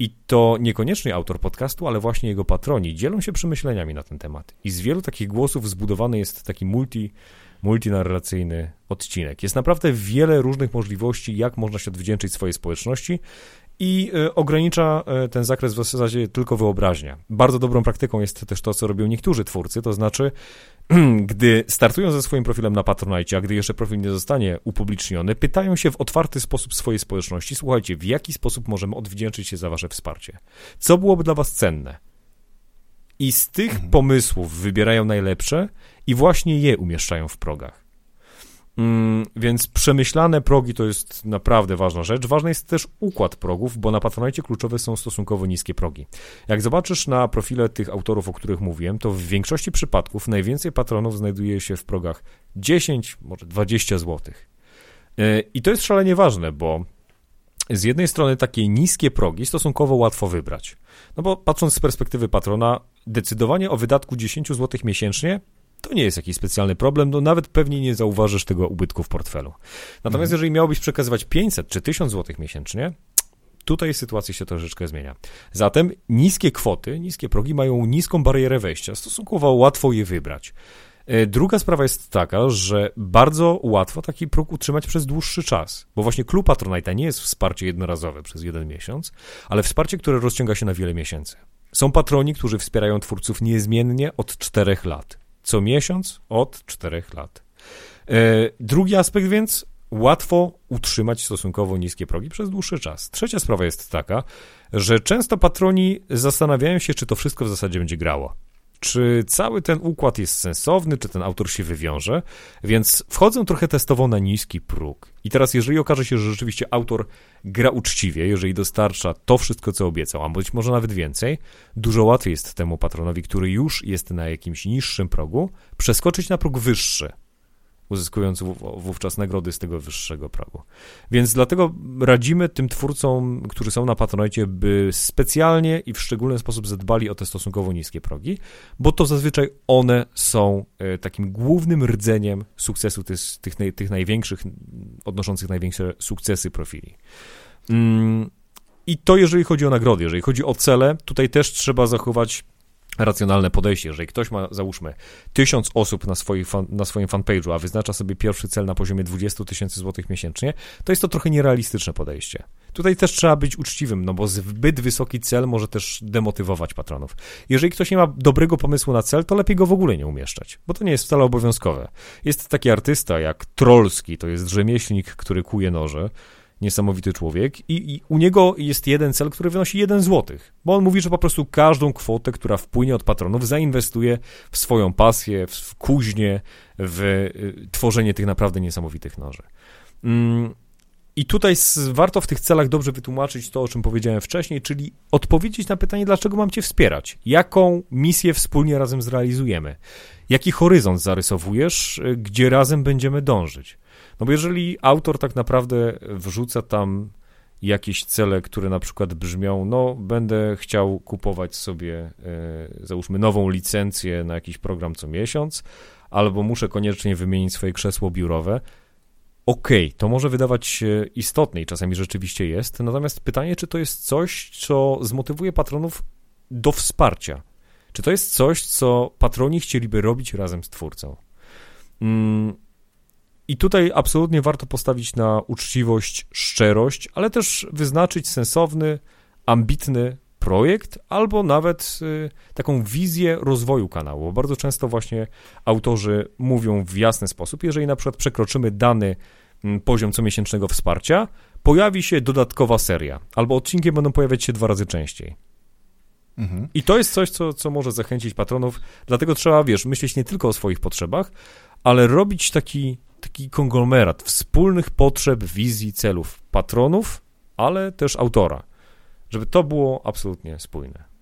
[0.02, 4.54] i to niekoniecznie autor podcastu, ale właśnie jego patroni dzielą się przemyśleniami na ten temat.
[4.64, 7.12] I z wielu takich głosów zbudowany jest taki multi,
[7.62, 9.42] multinarracyjny odcinek.
[9.42, 13.20] Jest naprawdę wiele różnych możliwości, jak można się odwdzięczyć swojej społeczności
[13.78, 17.16] i e, ogranicza e, ten zakres w zasadzie tylko wyobraźnia.
[17.30, 20.32] Bardzo dobrą praktyką jest też to, co robią niektórzy twórcy, to znaczy,
[21.30, 25.76] gdy startują ze swoim profilem na Patronite, a gdy jeszcze profil nie zostanie upubliczniony, pytają
[25.76, 29.88] się w otwarty sposób swojej społeczności, słuchajcie, w jaki sposób możemy odwdzięczyć się za wasze
[29.88, 30.38] wsparcie?
[30.78, 31.98] Co byłoby dla was cenne?
[33.18, 33.90] I z tych mhm.
[33.90, 35.68] pomysłów wybierają najlepsze
[36.06, 37.81] i właśnie je umieszczają w progach.
[38.76, 42.26] Mm, więc przemyślane progi to jest naprawdę ważna rzecz.
[42.26, 46.06] Ważny jest też układ progów, bo na Patronite kluczowe są stosunkowo niskie progi.
[46.48, 51.18] Jak zobaczysz na profile tych autorów, o których mówiłem, to w większości przypadków najwięcej patronów
[51.18, 52.24] znajduje się w progach
[52.56, 54.18] 10, może 20 zł.
[55.18, 56.84] E, I to jest szalenie ważne, bo
[57.70, 60.76] z jednej strony takie niskie progi stosunkowo łatwo wybrać.
[61.16, 65.40] No bo patrząc z perspektywy patrona, decydowanie o wydatku 10 zł miesięcznie
[65.82, 69.52] to nie jest jakiś specjalny problem, no nawet pewnie nie zauważysz tego ubytku w portfelu.
[70.04, 70.30] Natomiast mhm.
[70.30, 72.92] jeżeli miałbyś przekazywać 500 czy 1000 zł miesięcznie,
[73.64, 75.16] tutaj sytuacja się troszeczkę zmienia.
[75.52, 80.54] Zatem niskie kwoty, niskie progi mają niską barierę wejścia, stosunkowo łatwo je wybrać.
[81.06, 86.02] E, druga sprawa jest taka, że bardzo łatwo taki próg utrzymać przez dłuższy czas, bo
[86.02, 89.12] właśnie klub Patronite nie jest wsparcie jednorazowe przez jeden miesiąc,
[89.48, 91.36] ale wsparcie, które rozciąga się na wiele miesięcy.
[91.72, 97.42] Są patroni, którzy wspierają twórców niezmiennie od czterech lat co miesiąc od czterech lat.
[98.08, 98.14] E,
[98.60, 103.10] drugi aspekt więc, łatwo utrzymać stosunkowo niskie progi przez dłuższy czas.
[103.10, 104.22] Trzecia sprawa jest taka,
[104.72, 108.34] że często patroni zastanawiają się, czy to wszystko w zasadzie będzie grało.
[108.82, 112.22] Czy cały ten układ jest sensowny, czy ten autor się wywiąże,
[112.64, 115.12] więc wchodzę trochę testowo na niski próg.
[115.24, 117.06] I teraz, jeżeli okaże się, że rzeczywiście autor
[117.44, 121.38] gra uczciwie, jeżeli dostarcza to wszystko, co obiecał, a być może nawet więcej,
[121.76, 126.58] dużo łatwiej jest temu patronowi, który już jest na jakimś niższym progu, przeskoczyć na próg
[126.58, 127.12] wyższy
[127.92, 128.42] uzyskując
[128.76, 130.62] wówczas nagrody z tego wyższego progu.
[131.10, 136.66] Więc dlatego radzimy tym twórcom, którzy są na Patronite, by specjalnie i w szczególny sposób
[136.66, 138.38] zadbali o te stosunkowo niskie progi,
[138.78, 144.42] bo to zazwyczaj one są e, takim głównym rdzeniem sukcesu tych, tych, tych największych,
[145.04, 146.94] odnoszących największe sukcesy profili.
[147.70, 148.30] Mm,
[148.86, 152.44] I to jeżeli chodzi o nagrody, jeżeli chodzi o cele, tutaj też trzeba zachować
[152.98, 153.88] racjonalne podejście.
[153.88, 154.94] Jeżeli ktoś ma, załóżmy,
[155.32, 159.04] tysiąc osób na, swoich fan, na swoim fanpage'u, a wyznacza sobie pierwszy cel na poziomie
[159.04, 162.42] 20 tysięcy złotych miesięcznie, to jest to trochę nierealistyczne podejście.
[162.72, 167.16] Tutaj też trzeba być uczciwym, no bo zbyt wysoki cel może też demotywować patronów.
[167.48, 170.58] Jeżeli ktoś nie ma dobrego pomysłu na cel, to lepiej go w ogóle nie umieszczać,
[170.66, 171.88] bo to nie jest wcale obowiązkowe.
[172.24, 176.10] Jest taki artysta jak Trollski, to jest rzemieślnik, który kuje noże,
[176.62, 180.84] niesamowity człowiek i, i, u niego jest jeden cel, który wynosi jeden złotych, bo on
[180.84, 184.18] mówi, że po prostu każdą kwotę, która wpłynie od patronów, zainwestuje
[184.50, 186.40] w swoją pasję, w kuźnię,
[186.78, 189.42] w y, tworzenie tych naprawdę niesamowitych noży.
[190.04, 190.54] Mm,
[191.16, 191.54] I tutaj
[191.90, 196.04] warto w tych celach dobrze wytłumaczyć to, o czym powiedziałem wcześniej, czyli odpowiedzieć na pytanie,
[196.04, 197.18] dlaczego mam Cię wspierać?
[197.26, 199.76] Jaką misję wspólnie razem zrealizujemy?
[200.28, 203.78] Jaki horyzont zarysowujesz, y, gdzie razem będziemy dążyć?
[204.20, 207.10] No bo jeżeli autor tak naprawdę wrzuca tam
[207.62, 212.10] jakieś cele, które na przykład brzmią, no będę chciał kupować sobie, e,
[212.80, 215.62] załóżmy, nową licencję na jakiś program co miesiąc,
[216.10, 218.60] albo muszę koniecznie wymienić swoje krzesło biurowe,
[219.46, 223.78] okej, okay, to może wydawać się istotne i czasami rzeczywiście jest, natomiast pytanie, czy to
[223.78, 226.02] jest coś, co zmotywuje patronów
[226.50, 227.42] do wsparcia?
[227.92, 231.16] Czy to jest coś, co patroni chcieliby robić razem z twórcą?
[232.00, 232.54] Mm,
[233.52, 238.98] i tutaj absolutnie warto postawić na uczciwość, szczerość, ale też wyznaczyć sensowny,
[239.46, 244.24] ambitny projekt, albo nawet y, taką wizję rozwoju kanału.
[244.24, 245.26] Bo bardzo często właśnie
[245.64, 249.16] autorzy mówią w jasny sposób, jeżeli na przykład przekroczymy dany
[249.64, 251.28] mm, poziom comiesięcznego wsparcia,
[251.62, 255.36] pojawi się dodatkowa seria, albo odcinki będą pojawiać się dwa razy częściej.
[256.38, 256.68] Mhm.
[256.74, 260.48] I to jest coś, co, co może zachęcić patronów, dlatego trzeba, wiesz, myśleć nie tylko
[260.48, 261.32] o swoich potrzebach,
[261.84, 262.98] ale robić taki
[263.50, 267.22] konglomerat wspólnych potrzeb, wizji, celów patronów,
[267.56, 268.62] ale też autora,
[269.30, 271.12] żeby to było absolutnie spójne.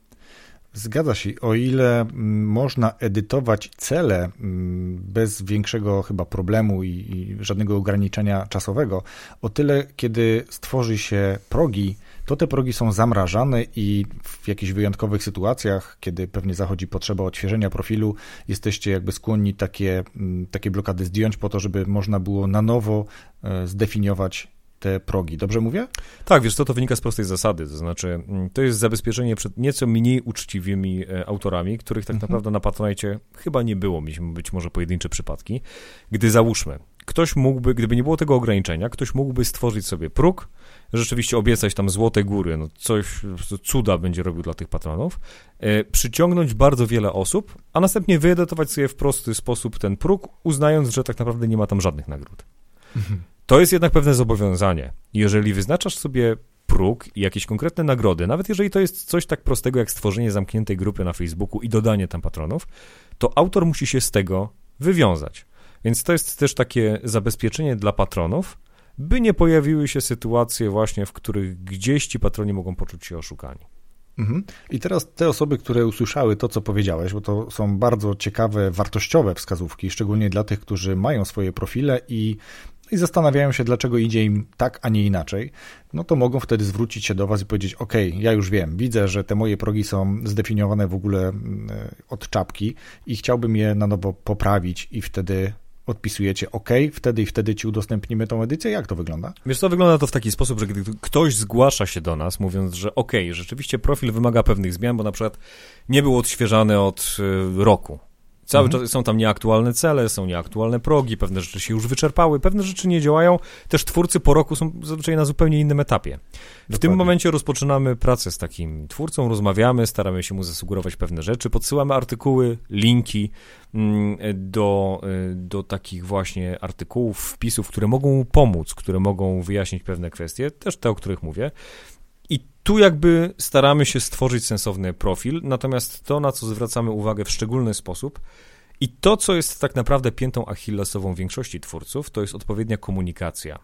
[0.72, 1.30] Zgadza się.
[1.40, 8.46] O ile mm, można edytować cele mm, bez większego chyba problemu i, i, żadnego ograniczenia
[8.46, 9.02] czasowego,
[9.42, 11.96] o tyle kiedy stworzy się progi,
[12.26, 17.70] to te progi są zamrażane i w jakichś wyjątkowych sytuacjach, kiedy pewnie zachodzi potrzeba odświeżenia
[17.70, 18.14] profilu,
[18.48, 23.04] jesteście jakby skłonni takie, mm, takie blokady zdjąć po to, żeby można było na nowo
[23.42, 24.48] e, zdefiniować
[24.80, 25.36] te progi.
[25.36, 25.86] Dobrze mówię?
[26.24, 29.56] Tak, wiesz co, to wynika z prostej zasady, to znaczy mm, to jest zabezpieczenie przed
[29.56, 32.28] nieco mniej uczciwymi e, autorami, których tak mhm.
[32.28, 35.60] naprawdę na Patronite chyba nie było, mieliśmy być może pojedyncze przypadki,
[36.10, 40.48] gdy załóżmy, ktoś mógłby, gdyby nie było tego ograniczenia, ktoś mógłby stworzyć sobie próg,
[40.92, 43.06] rzeczywiście obiecać tam złote góry, no coś,
[43.64, 45.20] cuda będzie robił dla tych patronów,
[45.58, 50.88] e, przyciągnąć bardzo wiele osób, a następnie wyedytować sobie w prosty sposób ten próg, uznając,
[50.88, 52.44] że tak naprawdę nie ma tam żadnych nagród.
[52.96, 53.22] Mhm.
[53.46, 54.92] To jest jednak pewne zobowiązanie.
[55.14, 56.36] Jeżeli wyznaczasz sobie
[56.66, 60.76] próg i jakieś konkretne nagrody, nawet jeżeli to jest coś tak prostego jak stworzenie zamkniętej
[60.76, 62.68] grupy na Facebooku i dodanie tam patronów,
[63.18, 65.46] to autor musi się z tego wywiązać.
[65.84, 68.58] Więc to jest też takie zabezpieczenie dla patronów,
[68.98, 73.60] by nie pojawiły się sytuacje właśnie, w których gdzieś ci patroni mogą poczuć się oszukani.
[74.18, 74.44] Mhm.
[74.70, 79.34] I teraz te osoby, które usłyszały to, co powiedziałeś, bo to są bardzo ciekawe, wartościowe
[79.34, 82.36] wskazówki, szczególnie dla tych, którzy mają swoje profile i
[82.90, 85.50] i zastanawiają się, dlaczego idzie im tak, a nie inaczej,
[85.92, 89.08] no to mogą wtedy zwrócić się do Was i powiedzieć: OK, ja już wiem, widzę,
[89.08, 91.68] że te moje progi są zdefiniowane w ogóle mm,
[92.08, 92.74] od czapki
[93.06, 95.52] i chciałbym je na nowo poprawić, i wtedy
[95.90, 98.70] odpisujecie OK, wtedy i wtedy ci udostępnimy tą edycję.
[98.70, 99.32] Jak to wygląda?
[99.46, 102.94] Wiesz, wygląda to w taki sposób, że gdy ktoś zgłasza się do nas, mówiąc, że
[102.94, 105.38] OK, rzeczywiście profil wymaga pewnych zmian, bo na przykład
[105.88, 107.16] nie był odświeżany od
[107.60, 107.98] y, roku
[108.50, 108.82] Cały mhm.
[108.82, 112.88] czas są tam nieaktualne cele, są nieaktualne progi, pewne rzeczy się już wyczerpały, pewne rzeczy
[112.88, 113.38] nie działają.
[113.68, 116.18] Też twórcy po roku są zazwyczaj na zupełnie innym etapie.
[116.18, 116.78] W Dokładnie.
[116.78, 121.94] tym momencie rozpoczynamy pracę z takim twórcą, rozmawiamy, staramy się mu zasugerować pewne rzeczy, podsyłamy
[121.94, 123.30] artykuły, linki
[123.74, 129.82] mm, do, y, do takich właśnie artykułów, wpisów, które mogą mu pomóc, które mogą wyjaśnić
[129.82, 131.50] pewne kwestie, też te, o których mówię.
[132.30, 137.30] I tu jakby staramy się stworzyć sensowny profil, natomiast to, na co zwracamy uwagę w
[137.30, 138.20] szczególny sposób,
[138.80, 143.58] i to, co jest tak naprawdę piętą achillesową większości twórców, to jest odpowiednia komunikacja.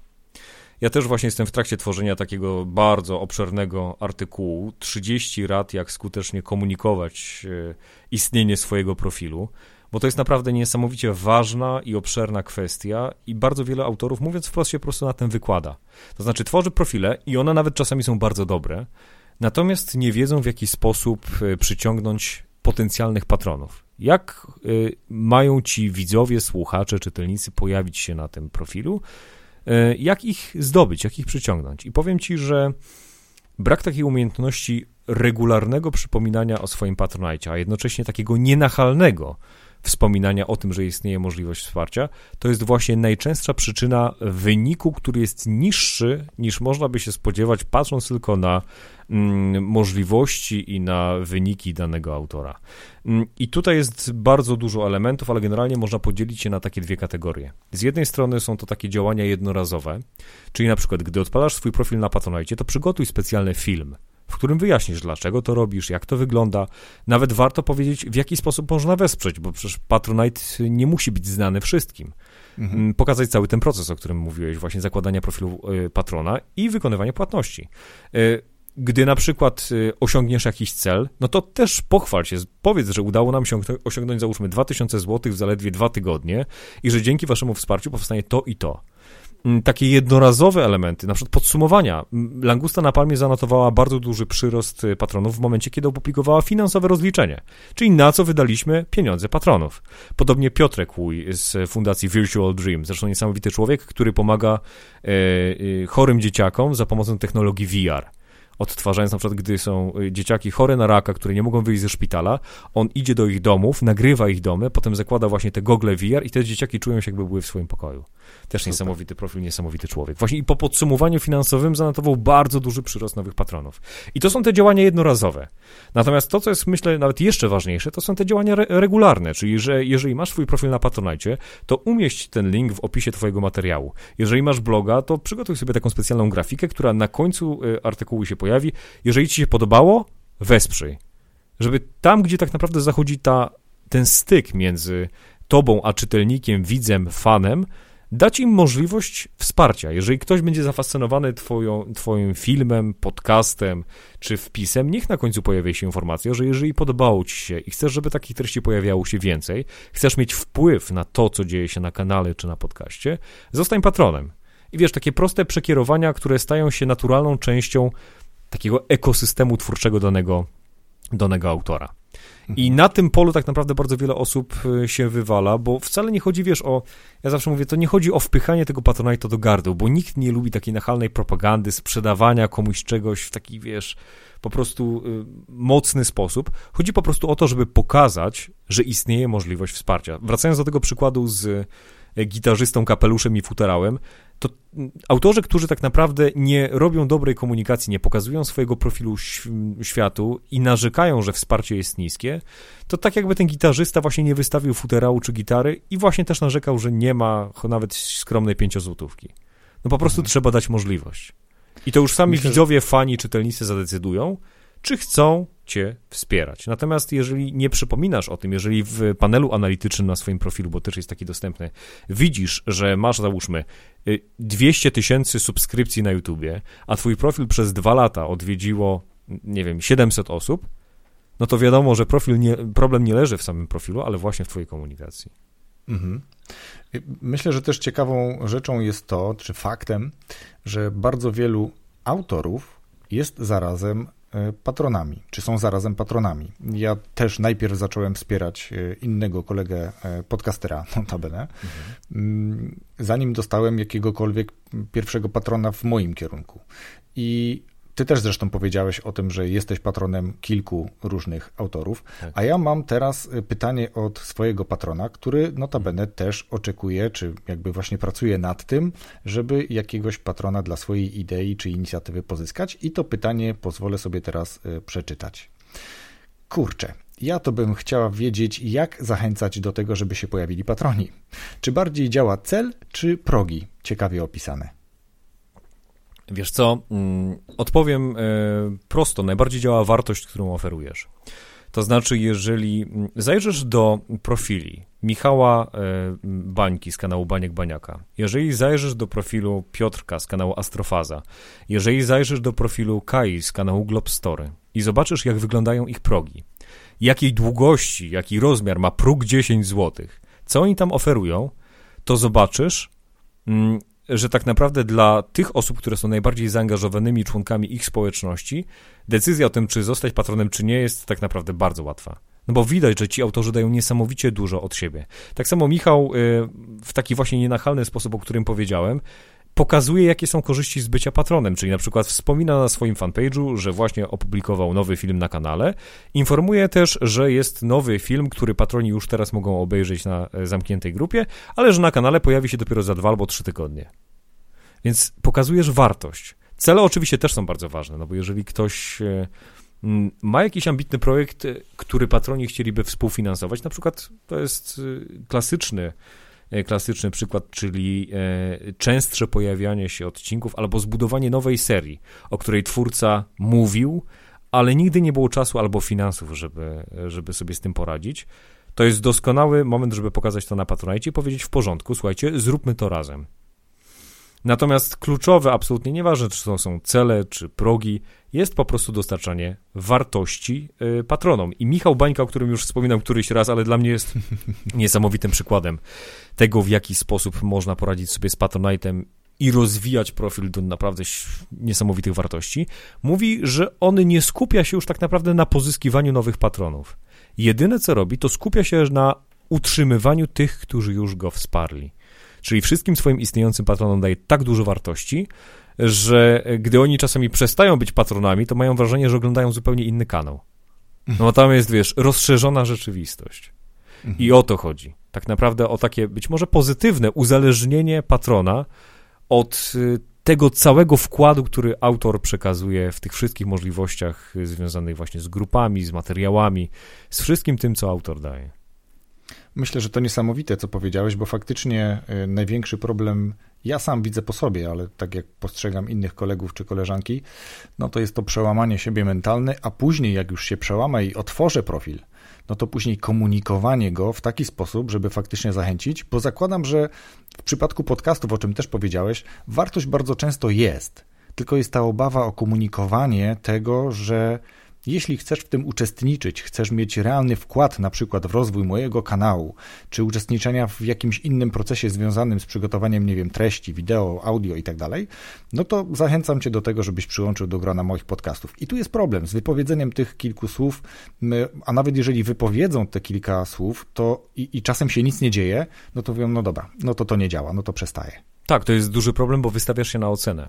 [0.80, 6.42] Ja też właśnie jestem w trakcie tworzenia takiego bardzo obszernego artykułu 30 rad, jak skutecznie
[6.42, 7.74] komunikować e,
[8.10, 9.48] istnienie swojego profilu,
[9.96, 14.70] bo to jest naprawdę niesamowicie ważna i obszerna kwestia i bardzo wiele autorów, mówiąc wprost,
[14.70, 15.76] się po prostu na tym wykłada.
[16.16, 18.86] To znaczy tworzy profile i one nawet czasami są bardzo dobre,
[19.40, 23.84] natomiast nie wiedzą w jaki sposób e, przyciągnąć potencjalnych patronów.
[23.98, 29.00] Jak y, mają ci widzowie, słuchacze, czytelnicy pojawić się na tym profilu?
[29.68, 31.86] Y, jak ich zdobyć, jak ich przyciągnąć?
[31.86, 32.72] I powiem ci, że
[33.58, 39.36] brak takiej umiejętności regularnego przypominania o swoim patronajcie, a jednocześnie takiego nienachalnego
[39.86, 42.08] wspominania o tym, że istnieje możliwość wsparcia,
[42.38, 48.08] to jest właśnie najczęstsza przyczyna wyniku, który jest niższy niż można by się spodziewać, patrząc
[48.08, 48.62] tylko na
[49.10, 52.60] mm, możliwości i na wyniki danego autora.
[53.06, 56.96] Mm, I tutaj jest bardzo dużo elementów, ale generalnie można podzielić je na takie dwie
[56.96, 57.52] kategorie.
[57.72, 59.98] Z jednej strony są to takie działania jednorazowe,
[60.52, 63.96] czyli na przykład, gdy odpalasz swój profil na Patronite, to przygotuj specjalny film
[64.28, 66.66] w którym wyjaśnisz, dlaczego to robisz, jak to wygląda.
[67.06, 71.60] Nawet warto powiedzieć, w jaki sposób można wesprzeć, bo przecież Patronite nie musi być znany
[71.60, 72.12] wszystkim.
[72.58, 72.80] Mhm.
[72.80, 77.12] Mm, pokazać cały ten proces, o którym mówiłeś, właśnie zakładania profilu y, patrona i wykonywania
[77.12, 77.68] płatności.
[78.14, 78.42] Y,
[78.76, 83.32] gdy na przykład y, osiągniesz jakiś cel, no to też pochwal się, powiedz, że udało
[83.32, 86.46] nam się osiągnąć załóżmy 2000 zł w zaledwie dwa tygodnie
[86.82, 88.80] i że dzięki waszemu wsparciu powstanie to i to.
[89.64, 92.04] Takie jednorazowe elementy, na przykład podsumowania.
[92.42, 97.40] Langusta na Palmie zanotowała bardzo duży przyrost y, patronów w momencie, kiedy opublikowała finansowe rozliczenie,
[97.74, 99.82] czyli na co wydaliśmy pieniądze patronów.
[100.16, 104.60] Podobnie Piotrek Łuj z Fundacji Virtual Dream, zresztą niesamowity człowiek, który pomaga
[105.04, 105.08] e,
[105.82, 108.16] e, chorym dzieciakom za pomocą technologii VR
[108.58, 111.88] odtwarzając na przykład, gdy są y, dzieciaki chore na raka, które nie mogą wyjść ze
[111.88, 112.38] szpitala,
[112.74, 116.30] on idzie do ich domów, nagrywa ich domy, potem zakłada właśnie te gogle VR i
[116.30, 118.04] te dzieciaki czują się jakby były w swoim pokoju.
[118.48, 118.72] Też Super.
[118.72, 120.18] niesamowity profil, niesamowity człowiek.
[120.18, 123.80] Właśnie i po podsumowaniu finansowym zanotował bardzo duży przyrost nowych patronów.
[124.14, 125.48] I to są te działania jednorazowe.
[125.94, 129.58] Natomiast to, co jest myślę nawet jeszcze ważniejsze, to są te działania re regularne, czyli
[129.58, 131.36] że jeżeli masz swój profil na Patronite,
[131.66, 133.92] to umieść ten link w opisie twojego materiału.
[134.18, 138.36] Jeżeli masz bloga, to przygotuj sobie taką specjalną grafikę, która na końcu y, artykułu się
[138.36, 138.45] pojawi.
[139.04, 140.06] Jeżeli ci się podobało,
[140.40, 140.98] wesprzyj.
[141.60, 143.50] Żeby tam, gdzie tak naprawdę zachodzi ta,
[143.88, 145.08] ten styk między
[145.48, 147.66] tobą a czytelnikiem, widzem, fanem,
[148.12, 149.92] dać im możliwość wsparcia.
[149.92, 153.84] Jeżeli ktoś będzie zafascynowany twoją, twoim filmem, podcastem
[154.18, 157.92] czy wpisem, niech na końcu pojawi się informacja, że jeżeli podobało ci się i chcesz,
[157.92, 161.92] żeby takich treści pojawiało się więcej, chcesz mieć wpływ na to, co dzieje się na
[161.92, 163.18] kanale czy na podcaście,
[163.52, 164.32] zostań patronem.
[164.72, 167.90] I wiesz, takie proste przekierowania, które stają się naturalną częścią
[168.50, 170.46] takiego ekosystemu twórczego danego,
[171.12, 171.88] danego autora.
[172.56, 176.20] I na tym polu tak naprawdę bardzo wiele osób y, się wywala, bo wcale nie
[176.20, 176.82] chodzi, wiesz, o,
[177.22, 180.32] ja zawsze mówię, to nie chodzi o wpychanie tego Patronite'a do gardła, bo nikt nie
[180.32, 183.96] lubi takiej nachalnej propagandy, sprzedawania komuś czegoś w taki, wiesz,
[184.40, 186.50] po prostu y, mocny sposób.
[186.72, 190.18] Chodzi po prostu o to, żeby pokazać, że istnieje możliwość wsparcia.
[190.22, 191.68] Wracając do tego przykładu z
[192.26, 193.98] gitarzystą, kapeluszem i futerałem,
[194.38, 194.48] to
[195.08, 199.16] autorzy, którzy tak naprawdę nie robią dobrej komunikacji, nie pokazują swojego profilu
[199.82, 202.40] światu i narzekają, że wsparcie jest niskie,
[202.86, 206.78] to tak jakby ten gitarzysta właśnie nie wystawił futerału czy gitary i właśnie też narzekał,
[206.78, 209.28] że nie ma nawet skromnej pięciozłotówki.
[209.84, 210.28] No po prostu mhm.
[210.28, 211.32] trzeba dać możliwość.
[211.86, 214.36] I to już sami Myślę, widzowie, fani, czytelnicy zadecydują,
[214.82, 216.66] czy chcą cię wspierać.
[216.66, 220.96] Natomiast jeżeli nie przypominasz o tym, jeżeli w panelu analitycznym na swoim profilu, bo też
[220.96, 221.70] jest taki dostępny,
[222.08, 223.64] widzisz, że masz załóżmy
[224.38, 229.02] 200 y, tysięcy subskrypcji na YouTubie, a twój profil przez dwa lata odwiedziło,
[229.44, 230.66] nie wiem, 700 osób,
[231.40, 234.48] no to wiadomo, że profil nie, problem nie leży w samym profilu, ale właśnie w
[234.48, 235.32] twojej komunikacji.
[235.88, 236.20] Mhm.
[237.22, 240.12] Myślę, że też ciekawą rzeczą jest to, czy faktem,
[240.64, 241.70] że bardzo wielu
[242.04, 244.08] autorów jest zarazem
[244.62, 246.52] patronami, czy są zarazem patronami.
[246.60, 251.50] Ja też najpierw zacząłem wspierać e, innego kolegę e, podcastera, notabene, mhm.
[252.14, 254.52] Mm, zanim dostałem jakiegokolwiek
[254.92, 256.60] pierwszego patrona w moim kierunku.
[257.16, 257.62] I
[257.96, 262.30] ty też zresztą powiedziałeś o tym, że jesteś patronem kilku różnych autorów, tak.
[262.34, 267.72] a ja mam teraz y, pytanie od swojego patrona, który notabene też oczekuje, czy jakby
[267.72, 268.92] właśnie pracuje nad tym,
[269.24, 274.60] żeby jakiegoś patrona dla swojej idei czy inicjatywy pozyskać i to pytanie pozwolę sobie teraz
[274.66, 275.50] y, przeczytać.
[276.48, 281.10] Kurczę, ja to bym chciała wiedzieć, jak zachęcać do tego, żeby się pojawili patroni.
[281.60, 283.66] Czy bardziej działa cel, czy progi?
[283.82, 284.75] Ciekawie opisane.
[286.30, 288.20] Wiesz co, mm, odpowiem e,
[288.88, 289.22] prosto.
[289.22, 291.08] Najbardziej działa wartość, którą oferujesz.
[291.70, 295.68] To znaczy, jeżeli mm, zajrzysz do profili Michała e,
[296.24, 301.22] Bańki z kanału Baniek Baniaka, jeżeli zajrzysz do profilu Piotrka z kanału Astrofaza,
[301.68, 306.44] jeżeli zajrzysz do profilu Kai z kanału Globstory i zobaczysz, jak wyglądają ich progi,
[307.00, 310.06] jakiej długości, jaki rozmiar ma próg 10 zł,
[310.46, 311.50] co oni tam oferują,
[312.04, 312.90] to zobaczysz,
[313.46, 318.64] mm, że tak naprawdę dla tych osób, które są najbardziej zaangażowanymi członkami ich społeczności,
[319.08, 322.18] decyzja o tym, czy zostać patronem, czy nie, jest tak naprawdę bardzo łatwa.
[322.48, 325.06] No bo widać, że ci autorzy dają niesamowicie dużo od siebie.
[325.34, 326.48] Tak samo Michał y,
[326.84, 329.00] w taki właśnie nienachalny sposób, o którym powiedziałem,
[329.56, 333.72] pokazuje, jakie są korzyści z bycia patronem, czyli na przykład wspomina na swoim fanpage'u, że
[333.72, 335.74] właśnie opublikował nowy film na kanale.
[336.14, 340.92] Informuje też, że jest nowy film, który patroni już teraz mogą obejrzeć na e, zamkniętej
[340.92, 341.26] grupie,
[341.56, 343.90] ale że na kanale pojawi się dopiero za dwa albo trzy tygodnie.
[344.84, 346.34] Więc pokazujesz wartość.
[346.56, 349.26] Cele oczywiście też są bardzo ważne, no bo jeżeli ktoś e,
[350.22, 354.80] ma jakiś ambitny projekt, e, który patroni chcieliby współfinansować, na przykład to jest
[355.28, 355.92] klasyczny
[356.66, 363.24] klasyczny przykład, czyli e, częstsze pojawianie się odcinków albo zbudowanie nowej serii, o której twórca
[363.38, 364.02] mówił,
[364.50, 368.26] ale nigdy nie było czasu albo finansów, żeby, żeby sobie z tym poradzić.
[368.74, 372.74] To jest doskonały moment, żeby pokazać to na Patronite i powiedzieć w porządku, słuchajcie, zróbmy
[372.74, 373.26] to razem.
[374.44, 378.00] Natomiast kluczowe, absolutnie nieważne, czy to są cele, czy progi,
[378.32, 380.68] jest po prostu dostarczanie wartości
[381.00, 381.52] y, patronom.
[381.52, 384.14] I Michał Bańka, o którym już wspominam któryś raz, ale dla mnie jest
[384.74, 385.78] niesamowitym przykładem
[386.36, 389.02] tego, w jaki sposób można poradzić sobie z Patronite'em
[389.40, 391.02] i rozwijać profil do naprawdę
[391.52, 392.66] niesamowitych wartości,
[393.02, 396.96] mówi, że on nie skupia się już tak naprawdę na pozyskiwaniu nowych patronów.
[397.38, 399.14] Jedyne co robi, to skupia się na
[399.48, 401.92] utrzymywaniu tych, którzy już go wsparli.
[402.42, 405.28] Czyli wszystkim swoim istniejącym patronom daje tak dużo wartości,
[405.78, 410.40] że gdy oni czasami przestają być patronami, to mają wrażenie, że oglądają zupełnie inny kanał.
[411.08, 413.52] No bo tam jest, wiesz, rozszerzona rzeczywistość.
[414.18, 414.94] I o to chodzi.
[415.16, 418.64] Tak naprawdę o takie być może pozytywne uzależnienie patrona
[419.28, 425.28] od y, tego całego wkładu, który autor przekazuje w tych wszystkich możliwościach związanych właśnie z
[425.28, 426.70] grupami, z materiałami,
[427.10, 428.50] z wszystkim tym, co autor daje.
[429.56, 433.34] Myślę, że to niesamowite, co powiedziałeś, bo faktycznie y, największy problem
[433.64, 437.22] ja sam widzę po sobie, ale tak jak postrzegam innych kolegów czy koleżanki,
[437.78, 441.62] no to jest to przełamanie siebie mentalne, a później jak już się przełamę i otworzę
[441.62, 441.98] profil,
[442.48, 446.88] no to później komunikowanie go w taki sposób, żeby faktycznie zachęcić, bo zakładam, że
[447.38, 451.04] w przypadku podcastów, o czym też powiedziałeś, wartość bardzo często jest,
[451.34, 454.38] tylko jest ta obawa o komunikowanie tego, że
[454.86, 459.54] jeśli chcesz w tym uczestniczyć, chcesz mieć realny wkład na przykład w rozwój mojego kanału,
[459.90, 464.62] czy uczestniczenia w jakimś innym procesie związanym z przygotowaniem, nie wiem, treści, wideo, audio i
[464.62, 464.76] tak
[465.52, 468.62] no to zachęcam Cię do tego, żebyś przyłączył do grona moich podcastów.
[468.62, 470.82] I tu jest problem z wypowiedzeniem tych kilku słów,
[471.66, 475.66] a nawet jeżeli wypowiedzą te kilka słów, to i, i czasem się nic nie dzieje,
[475.94, 478.12] no to mówią, no dobra, no to to nie działa, no to przestaje.
[478.46, 480.48] Tak, to jest duży problem, bo wystawiasz się na ocenę.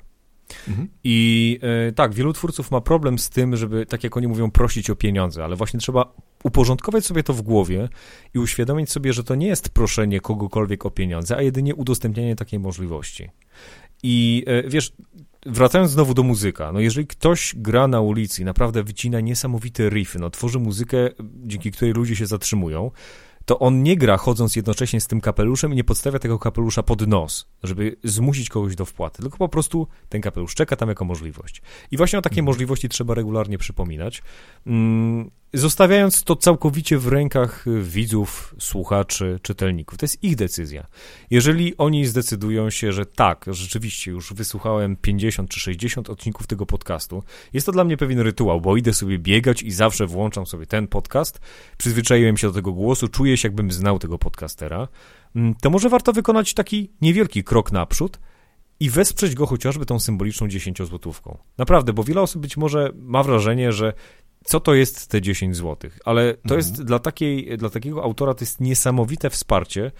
[0.68, 0.88] Mhm.
[1.04, 4.90] I e, tak, wielu twórców ma problem z tym, żeby, tak jak oni mówią, prosić
[4.90, 7.90] o pieniądze, ale właśnie trzeba uporządkować sobie to w głowie
[8.34, 12.60] i uświadomić sobie, że to nie jest proszenie kogokolwiek o pieniądze, a jedynie udostępnianie takiej
[12.60, 13.30] możliwości.
[14.04, 14.94] I e, wiesz,
[15.46, 20.20] wracając znowu do muzyka, no jeżeli ktoś gra na ulicy i naprawdę wycina niesamowite riffy,
[20.20, 21.10] no tworzy muzykę,
[21.46, 22.92] dzięki której ludzie się zatrzymują,
[23.48, 27.08] to on nie gra chodząc jednocześnie z tym kapeluszem i nie podstawia tego kapelusza pod
[27.08, 31.62] nos, żeby zmusić kogoś do wpłaty, tylko po prostu ten kapelusz czeka tam jako możliwość.
[31.92, 32.46] I właśnie o takiej mhm.
[32.46, 34.22] możliwości trzeba regularnie przypominać.
[34.66, 39.98] Mm, zostawiając to całkowicie w rękach widzów, słuchaczy, czytelników.
[39.98, 40.88] To jest ich decyzja.
[41.30, 47.24] Jeżeli oni zdecydują się, że tak, rzeczywiście już wysłuchałem 50 czy 60 odcinków tego podcastu,
[47.54, 50.88] jest to dla mnie pewien rytuał, bo idę sobie biegać i zawsze włączam sobie ten
[50.88, 51.40] podcast,
[51.78, 54.88] przyzwyczaiłem się do tego głosu, czuję się jakbym znał tego podcastera,
[55.36, 58.20] mm, to może warto wykonać taki niewielki krok naprzód,
[58.80, 61.38] i wesprzeć go chociażby tą symboliczną 10 złotówką.
[61.58, 63.94] Naprawdę, bo wiele osób być może ma wrażenie, że
[64.48, 66.60] co to jest te 10 zł, ale to mhm.
[66.60, 69.92] jest dla, takiej, dla takiego autora to jest niesamowite wsparcie,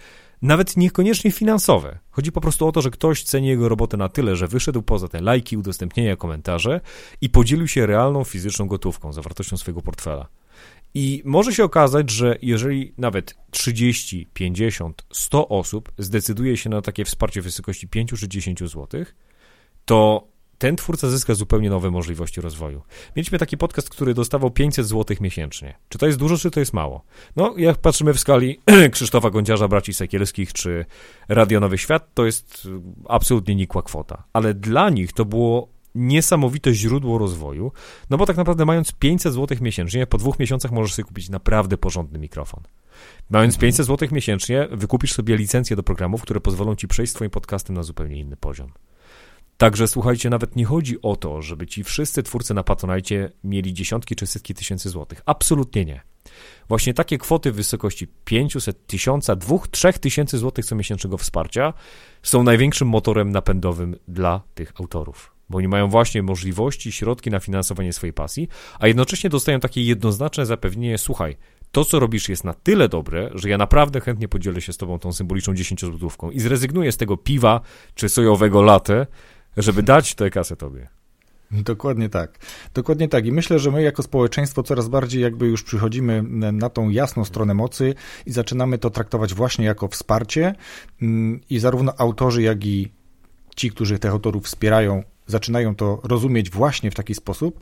[0.42, 1.98] nawet niekoniecznie finansowe.
[2.10, 5.08] Chodzi po prostu o to, że ktoś ceni jego robotę na tyle, że wyszedł poza
[5.08, 6.80] te lajki, udostępnienia, komentarze
[7.20, 10.28] i podzielił się realną fizyczną gotówką, zawartością swojego portfela.
[10.94, 17.04] I może się okazać, że jeżeli nawet 30, 50, 100 osób zdecyduje się na takie
[17.04, 18.86] wsparcie w wysokości 5 czy 10 zł,
[19.84, 20.28] to
[20.58, 22.82] ten twórca zyska zupełnie nowe możliwości rozwoju.
[23.16, 25.78] Mieliśmy taki podcast, który dostawał 500 zł miesięcznie.
[25.88, 27.04] Czy to jest dużo, czy to jest mało?
[27.36, 28.60] No, jak patrzymy w skali
[28.92, 30.84] Krzysztofa Gądziarza, braci Sekielskich, czy
[31.28, 32.68] Radio Nowy Świat, to jest
[33.08, 34.24] absolutnie nikła kwota.
[34.32, 37.72] Ale dla nich to było niesamowite źródło rozwoju,
[38.10, 41.78] no bo tak naprawdę mając 500 zł miesięcznie, po dwóch miesiącach możesz sobie kupić naprawdę
[41.78, 42.62] porządny mikrofon.
[43.30, 47.76] Mając 500 zł miesięcznie, wykupisz sobie licencję do programów, które pozwolą ci przejść swoim podcastem
[47.76, 48.72] na zupełnie inny poziom.
[49.58, 54.16] Także słuchajcie, nawet nie chodzi o to, żeby ci wszyscy twórcy na Patronite mieli dziesiątki
[54.16, 55.22] czy setki tysięcy złotych.
[55.26, 56.00] Absolutnie nie.
[56.68, 61.72] Właśnie takie kwoty w wysokości 500, 1000, 2, 3 tysięcy złotych co miesięcznego wsparcia
[62.22, 65.34] są największym motorem napędowym dla tych autorów.
[65.50, 68.48] Bo oni mają właśnie możliwości, środki na finansowanie swojej pasji,
[68.78, 71.36] a jednocześnie dostają takie jednoznaczne zapewnienie, słuchaj,
[71.72, 74.98] to, co robisz, jest na tyle dobre, że ja naprawdę chętnie podzielę się z tobą
[74.98, 77.60] tą symboliczną 10-złotówką i zrezygnuję z tego piwa
[77.94, 79.06] czy sojowego latę,
[79.58, 80.88] żeby dać tę kasę tobie.
[81.50, 82.38] Dokładnie tak.
[82.74, 83.26] Dokładnie tak.
[83.26, 87.54] I myślę, że my jako społeczeństwo coraz bardziej jakby już przychodzimy na tą jasną stronę
[87.54, 87.94] mocy
[88.26, 90.54] i zaczynamy to traktować właśnie jako wsparcie
[91.02, 92.92] mm, i zarówno autorzy, jak i
[93.56, 97.60] ci, którzy tych autorów wspierają, zaczynają to rozumieć właśnie w taki sposób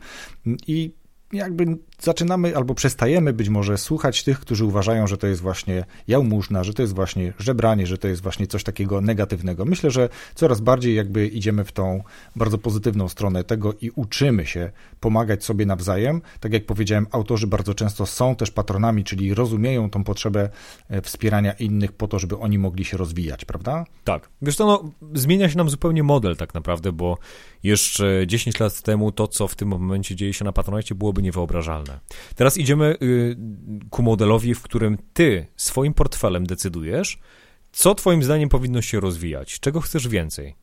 [0.67, 0.91] i
[1.33, 6.63] jakby zaczynamy albo przestajemy być może słuchać tych, którzy uważają, że to jest właśnie jałmużna,
[6.63, 9.65] że to jest właśnie żebranie, że to jest właśnie coś takiego negatywnego.
[9.65, 12.03] Myślę, że coraz bardziej jakby idziemy w tą
[12.35, 16.21] bardzo pozytywną stronę tego i uczymy się pomagać sobie nawzajem.
[16.39, 20.49] Tak jak powiedziałem, autorzy bardzo często są też patronami, czyli rozumieją tą potrzebę
[20.89, 23.85] e, wspierania innych po to, żeby oni mogli się rozwijać, prawda?
[24.03, 24.29] Tak.
[24.41, 27.17] Wiesz to no, zmienia się nam zupełnie model tak naprawdę, bo
[27.63, 31.86] jeszcze 10 lat temu to, co w tym momencie dzieje się na Patronite, byłoby niewyobrażalne.
[32.35, 33.37] Teraz idziemy y,
[33.89, 37.19] ku modelowi, w którym ty swoim portfelem decydujesz,
[37.71, 40.55] co twoim zdaniem powinno się rozwijać, czego chcesz więcej.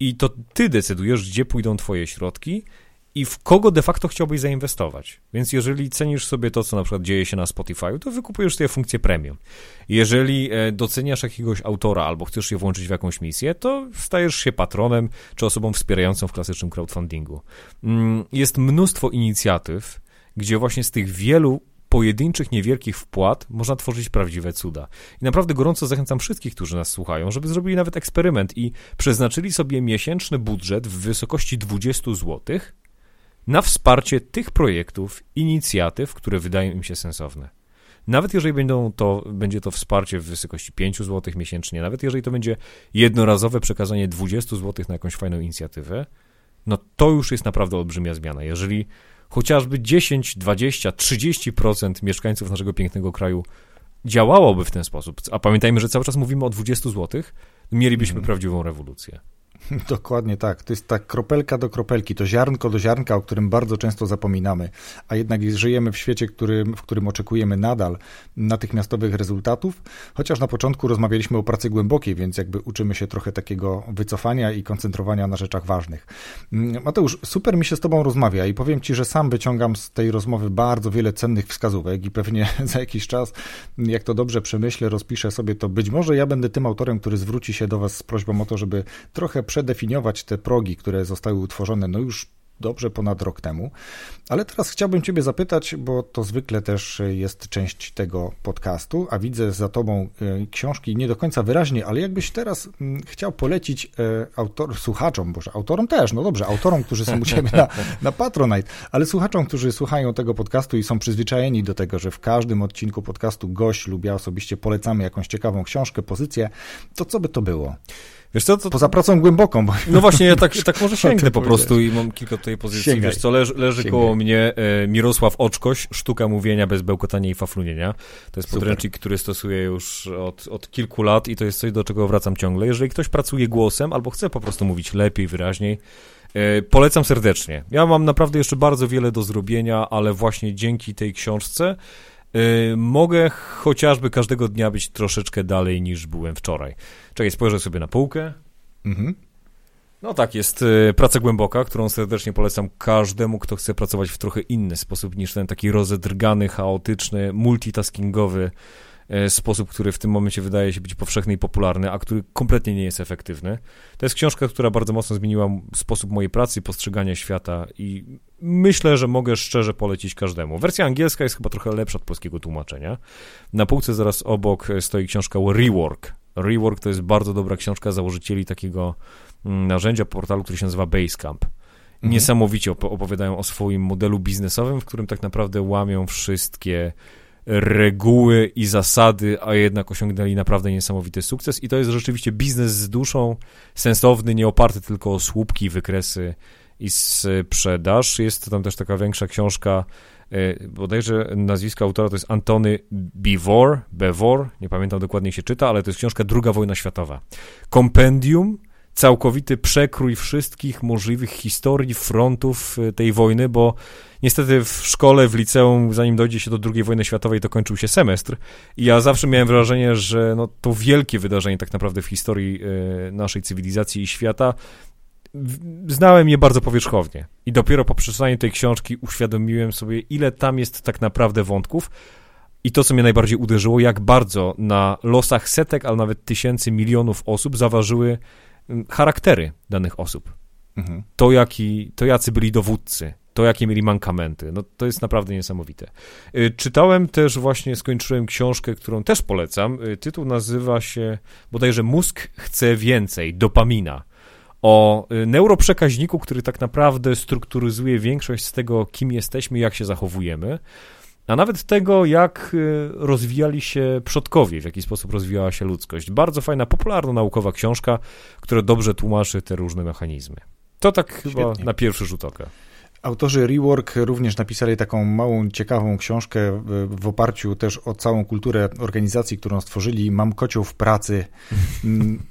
[0.00, 2.64] I to ty decydujesz, gdzie pójdą twoje środki
[3.14, 5.20] i w kogo de facto chciałbyś zainwestować.
[5.34, 8.68] Więc jeżeli cenisz sobie to, co na przykład dzieje się na Spotify, to wykupujesz sobie
[8.68, 9.36] funkcję premium.
[9.88, 14.52] Jeżeli e, doceniasz jakiegoś autora albo chcesz je włączyć w jakąś misję, to stajesz się
[14.52, 17.40] patronem czy osobą wspierającą w klasycznym crowdfundingu.
[17.84, 20.00] Mm, jest mnóstwo inicjatyw,
[20.36, 24.88] gdzie właśnie z tych wielu pojedynczych, niewielkich wpłat można tworzyć prawdziwe cuda.
[25.22, 29.82] I naprawdę gorąco zachęcam wszystkich, którzy nas słuchają, żeby zrobili nawet eksperyment i przeznaczyli sobie
[29.82, 32.74] miesięczny budżet w wysokości 20 złotych
[33.46, 37.48] na wsparcie tych projektów, inicjatyw, które wydają im się sensowne.
[38.06, 42.30] Nawet jeżeli będą to, będzie to wsparcie w wysokości 5 zł miesięcznie, nawet jeżeli to
[42.30, 42.56] będzie
[42.94, 46.06] jednorazowe przekazanie 20 zł na jakąś fajną inicjatywę,
[46.66, 48.42] no to już jest naprawdę olbrzymia zmiana.
[48.42, 48.86] Jeżeli
[49.32, 53.44] chociażby 10, 20, 30% mieszkańców naszego pięknego kraju
[54.04, 57.22] działałoby w ten sposób, a pamiętajmy, że cały czas mówimy o 20 zł,
[57.72, 58.24] mielibyśmy mm.
[58.24, 59.20] prawdziwą rewolucję.
[59.88, 60.62] Dokładnie tak.
[60.62, 64.70] To jest tak kropelka do kropelki, to ziarnko do ziarnka, o którym bardzo często zapominamy.
[65.08, 66.26] A jednak żyjemy w świecie,
[66.76, 67.98] w którym oczekujemy nadal
[68.36, 69.82] natychmiastowych rezultatów,
[70.14, 74.62] chociaż na początku rozmawialiśmy o pracy głębokiej, więc jakby uczymy się trochę takiego wycofania i
[74.62, 76.06] koncentrowania na rzeczach ważnych.
[76.52, 79.90] Mm, Mateusz, super mi się z Tobą rozmawia i powiem Ci, że sam wyciągam z
[79.90, 83.32] tej rozmowy bardzo wiele cennych wskazówek i pewnie za jakiś czas,
[83.78, 87.52] jak to dobrze przemyślę, rozpiszę sobie to, być może ja będę tym autorem, który zwróci
[87.52, 91.88] się do Was z prośbą o to, żeby trochę przedefiniować te progi, które zostały utworzone
[91.88, 92.26] no już
[92.60, 93.70] dobrze ponad rok temu.
[94.28, 99.52] Ale teraz chciałbym Ciebie zapytać, bo to zwykle też jest część tego podcastu, a widzę
[99.52, 103.90] za Tobą e, książki nie do końca wyraźnie, ale jakbyś teraz mm, chciał polecić e,
[104.36, 107.68] autor, słuchaczom, boże, autorom też, no dobrze, autorom, którzy są u Ciebie na,
[108.02, 112.20] na Patronite, ale słuchaczom, którzy słuchają tego podcastu i są przyzwyczajeni do tego, że w
[112.20, 116.50] każdym odcinku podcastu gość lub ja osobiście polecamy jakąś ciekawą książkę, pozycję,
[116.96, 117.76] to co by to było?
[118.34, 118.70] Wiesz co, to...
[118.70, 119.66] Poza pracą głęboką.
[119.66, 119.74] Bo...
[119.86, 122.84] No właśnie, ja tak, tak może sięgnę po prostu i mam kilka tutaj pozycji.
[122.84, 123.10] Sięgaj.
[123.10, 127.94] Wiesz co, leży, leży koło mnie e, Mirosław Oczkoś, Sztuka Mówienia bez bełkotania i faflunienia.
[128.30, 131.84] To jest podręcznik, który stosuję już od, od kilku lat i to jest coś, do
[131.84, 132.66] czego wracam ciągle.
[132.66, 135.78] Jeżeli ktoś pracuje głosem albo chce po prostu mówić lepiej, wyraźniej,
[136.34, 137.64] e, polecam serdecznie.
[137.70, 141.76] Ja mam naprawdę jeszcze bardzo wiele do zrobienia, ale właśnie dzięki tej książce
[142.76, 146.74] mogę chociażby każdego dnia być troszeczkę dalej niż byłem wczoraj.
[147.14, 148.32] Czekaj, spojrzę sobie na półkę.
[148.84, 149.14] Mhm.
[150.02, 154.40] No tak, jest yy, praca głęboka, którą serdecznie polecam każdemu, kto chce pracować w trochę
[154.40, 158.50] inny sposób niż ten taki rozedrgany, chaotyczny, multitaskingowy
[159.28, 162.84] sposób, który w tym momencie wydaje się być powszechny i popularny, a który kompletnie nie
[162.84, 163.58] jest efektywny.
[163.96, 168.04] To jest książka, która bardzo mocno zmieniła sposób mojej pracy postrzegania świata i
[168.42, 170.58] myślę, że mogę szczerze polecić każdemu.
[170.58, 172.98] Wersja angielska jest chyba trochę lepsza od polskiego tłumaczenia.
[173.52, 176.12] Na półce zaraz obok stoi książka Rework.
[176.36, 178.94] Rework to jest bardzo dobra książka założycieli takiego
[179.46, 181.44] mm, narzędzia, portalu, który się nazywa Basecamp.
[181.44, 182.12] Mhm.
[182.12, 186.92] Niesamowicie opowiadają o swoim modelu biznesowym, w którym tak naprawdę łamią wszystkie
[187.46, 191.62] reguły i zasady, a jednak osiągnęli naprawdę niesamowity sukces.
[191.62, 193.36] I to jest rzeczywiście biznes z duszą,
[193.74, 196.34] sensowny, nie oparty tylko o słupki, wykresy
[196.80, 198.18] i sprzedaż.
[198.18, 199.84] Jest tam też taka większa książka,
[200.30, 205.82] e, bodajże nazwisko autora to jest Antony Bivor, Bevor, nie pamiętam dokładnie się czyta, ale
[205.82, 207.20] to jest książka Druga wojna światowa.
[207.70, 208.58] Kompendium
[208.94, 213.74] całkowity przekrój wszystkich możliwych historii, frontów e, tej wojny, bo
[214.22, 217.88] niestety w szkole, w liceum, zanim dojdzie się do II wojny światowej, to kończył się
[217.88, 218.36] semestr.
[218.76, 222.60] I ja zawsze miałem wrażenie, że no, to wielkie wydarzenie tak naprawdę w historii
[223.08, 224.54] e, naszej cywilizacji i świata.
[225.86, 227.26] Znałem je bardzo powierzchownie.
[227.46, 231.90] I dopiero po przeczytaniu tej książki uświadomiłem sobie, ile tam jest tak naprawdę wątków,
[232.64, 237.22] i to, co mnie najbardziej uderzyło, jak bardzo na losach setek, ale nawet tysięcy, milionów
[237.26, 238.18] osób zaważyły
[238.88, 240.34] charaktery danych osób.
[240.76, 241.02] Mhm.
[241.16, 245.86] To, jaki, to jacy byli dowódcy, to jakie mieli mankamenty, no to jest naprawdę niesamowite.
[246.36, 249.78] Y, czytałem też właśnie, skończyłem książkę, którą też polecam.
[249.82, 251.18] Y, tytuł nazywa się
[251.52, 254.02] bodajże Mózg chce więcej, dopamina.
[254.62, 260.58] O y, neuroprzekaźniku, który tak naprawdę strukturyzuje większość z tego, kim jesteśmy, jak się zachowujemy
[261.26, 262.56] a nawet tego, jak
[262.90, 266.10] rozwijali się przodkowie, w jaki sposób rozwijała się ludzkość.
[266.10, 267.98] Bardzo fajna, popularno-naukowa książka,
[268.40, 270.36] która dobrze tłumaczy te różne mechanizmy.
[270.78, 271.30] To tak Świetnie.
[271.30, 272.46] chyba na pierwszy rzut oka.
[273.02, 279.38] Autorzy Rework również napisali taką małą, ciekawą książkę w oparciu też o całą kulturę organizacji,
[279.38, 280.10] którą stworzyli.
[280.10, 281.24] Mam kocioł w pracy.
[281.84, 282.22] Mm,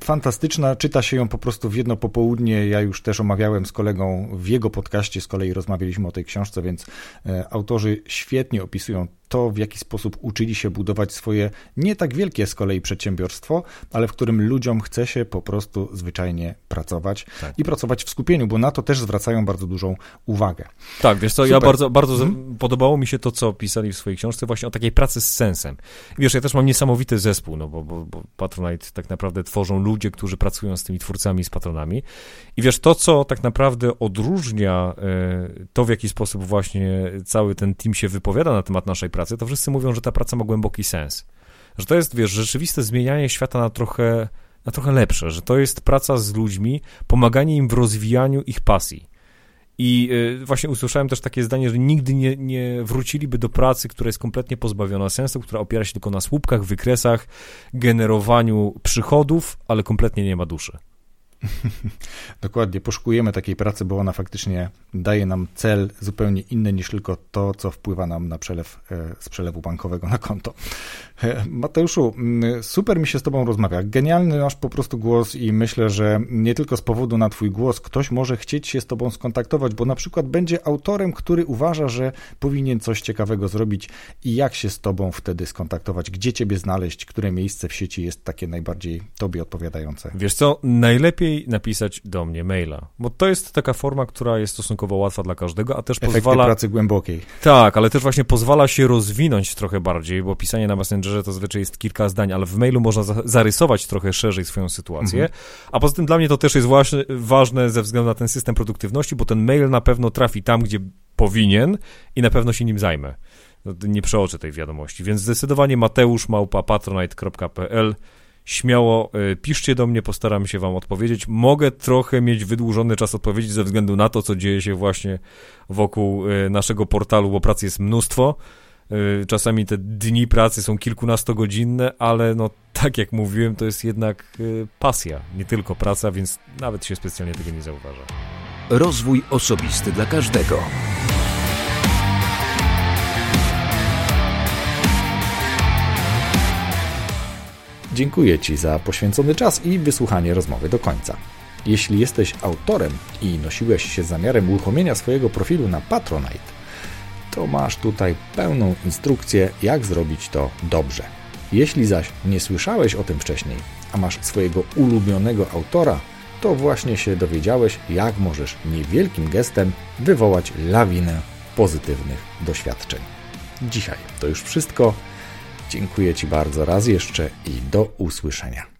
[0.00, 2.68] fantastyczna, czyta się ją po prostu w jedno popołudnie.
[2.68, 6.62] Ja już też omawiałem z kolegą w jego podcaście, z kolei rozmawialiśmy o tej książce,
[6.62, 6.86] więc
[7.26, 12.46] e, autorzy świetnie opisują to, w jaki sposób uczyli się budować swoje nie tak wielkie
[12.46, 13.62] z kolei przedsiębiorstwo,
[13.92, 17.58] ale w którym ludziom chce się po prostu zwyczajnie pracować tak.
[17.58, 20.64] i pracować w skupieniu, bo na to też zwracają bardzo dużą uwagę.
[21.00, 21.52] Tak, wiesz co, Super.
[21.52, 22.56] ja bardzo, bardzo hmm?
[22.58, 25.76] podobało mi się to, co pisali w swojej książce właśnie o takiej pracy z sensem.
[26.18, 30.10] Wiesz, ja też mam niesamowity zespół, no bo, bo, bo Patronite tak naprawdę tworzą ludzie,
[30.10, 32.02] którzy pracują z tymi twórcami, z patronami
[32.56, 37.74] i wiesz, to, co tak naprawdę odróżnia e, to, w jaki sposób właśnie cały ten
[37.74, 40.84] team się wypowiada na temat naszej pracy, to wszyscy mówią, że ta praca ma głęboki
[40.84, 41.26] sens.
[41.78, 44.28] Że to jest, wiesz, rzeczywiste zmienianie świata na trochę,
[44.64, 49.08] na trochę lepsze, że to jest praca z ludźmi, pomaganie im w rozwijaniu ich pasji.
[49.78, 50.08] I
[50.42, 54.18] y, właśnie usłyszałem też takie zdanie, że nigdy nie, nie wróciliby do pracy, która jest
[54.18, 57.26] kompletnie pozbawiona sensu, która opiera się tylko na słupkach, wykresach,
[57.74, 60.78] generowaniu przychodów, ale kompletnie nie ma duszy.
[62.40, 67.54] Dokładnie, poszukujemy takiej pracy, bo ona faktycznie daje nam cel zupełnie inny niż tylko to,
[67.54, 70.54] co wpływa nam na przelew e, z przelewu bankowego na konto.
[71.22, 72.14] E, Mateuszu,
[72.62, 73.82] super mi się z Tobą rozmawia.
[73.82, 77.80] Genialny masz po prostu głos i myślę, że nie tylko z powodu na Twój głos
[77.80, 82.12] ktoś może chcieć się z Tobą skontaktować, bo na przykład będzie autorem, który uważa, że
[82.38, 83.88] powinien coś ciekawego zrobić
[84.24, 88.24] i jak się z Tobą wtedy skontaktować, gdzie Ciebie znaleźć, które miejsce w sieci jest
[88.24, 90.10] takie najbardziej Tobie odpowiadające.
[90.14, 94.52] Wiesz co, najlepiej lepiej napisać do mnie maila, bo to jest taka forma, która jest
[94.52, 96.44] stosunkowo łatwa dla każdego, a też Efekty pozwala...
[96.44, 97.20] pracy głębokiej.
[97.42, 101.62] Tak, ale też właśnie pozwala się rozwinąć trochę bardziej, bo pisanie na Messengerze to zazwyczaj
[101.62, 105.40] jest kilka zdań, ale w mailu można zarysować trochę szerzej swoją sytuację, mhm.
[105.72, 108.54] a poza tym dla mnie to też jest właśnie ważne ze względu na ten system
[108.54, 110.78] produktywności, bo ten mail na pewno trafi tam, gdzie
[111.16, 111.78] powinien
[112.16, 113.14] i na pewno się nim zajmę.
[113.64, 117.94] No, nie przeoczę tej wiadomości, więc zdecydowanie Mateusz małpa patronite.pl
[118.48, 121.28] śmiało y, piszcie do mnie, postaram się wam odpowiedzieć.
[121.28, 125.18] Mogę trochę mieć wydłużony czas odpowiedzi ze względu na to, co dzieje się właśnie
[125.68, 128.36] wokół y, naszego portalu, bo pracy jest mnóstwo.
[129.22, 134.38] Y, czasami te dni pracy są kilkunastogodzinne, ale no tak jak mówiłem, to jest jednak
[134.78, 138.02] pasja, nie tylko praca, więc nawet się specjalnie tego nie zauważa.
[138.70, 140.58] Rozwój osobisty dla każdego.
[147.98, 151.16] Dziękuję Ci za poświęcony czas i wysłuchanie rozmowy do końca.
[151.66, 152.92] Jeśli jesteś autorem
[153.22, 156.52] i nosiłeś się z zamiarem uruchomienia swojego profilu na Patronite,
[157.30, 161.02] to masz tutaj pełną instrukcję, jak zrobić to dobrze.
[161.52, 163.56] Jeśli zaś nie słyszałeś o tym wcześniej,
[163.92, 166.00] a masz swojego ulubionego autora,
[166.40, 171.20] to właśnie się dowiedziałeś, jak możesz niewielkim gestem wywołać lawinę
[171.56, 173.00] pozytywnych doświadczeń.
[173.62, 174.94] Dzisiaj to już wszystko.
[175.70, 178.77] Dziękuję Ci bardzo raz jeszcze i do usłyszenia.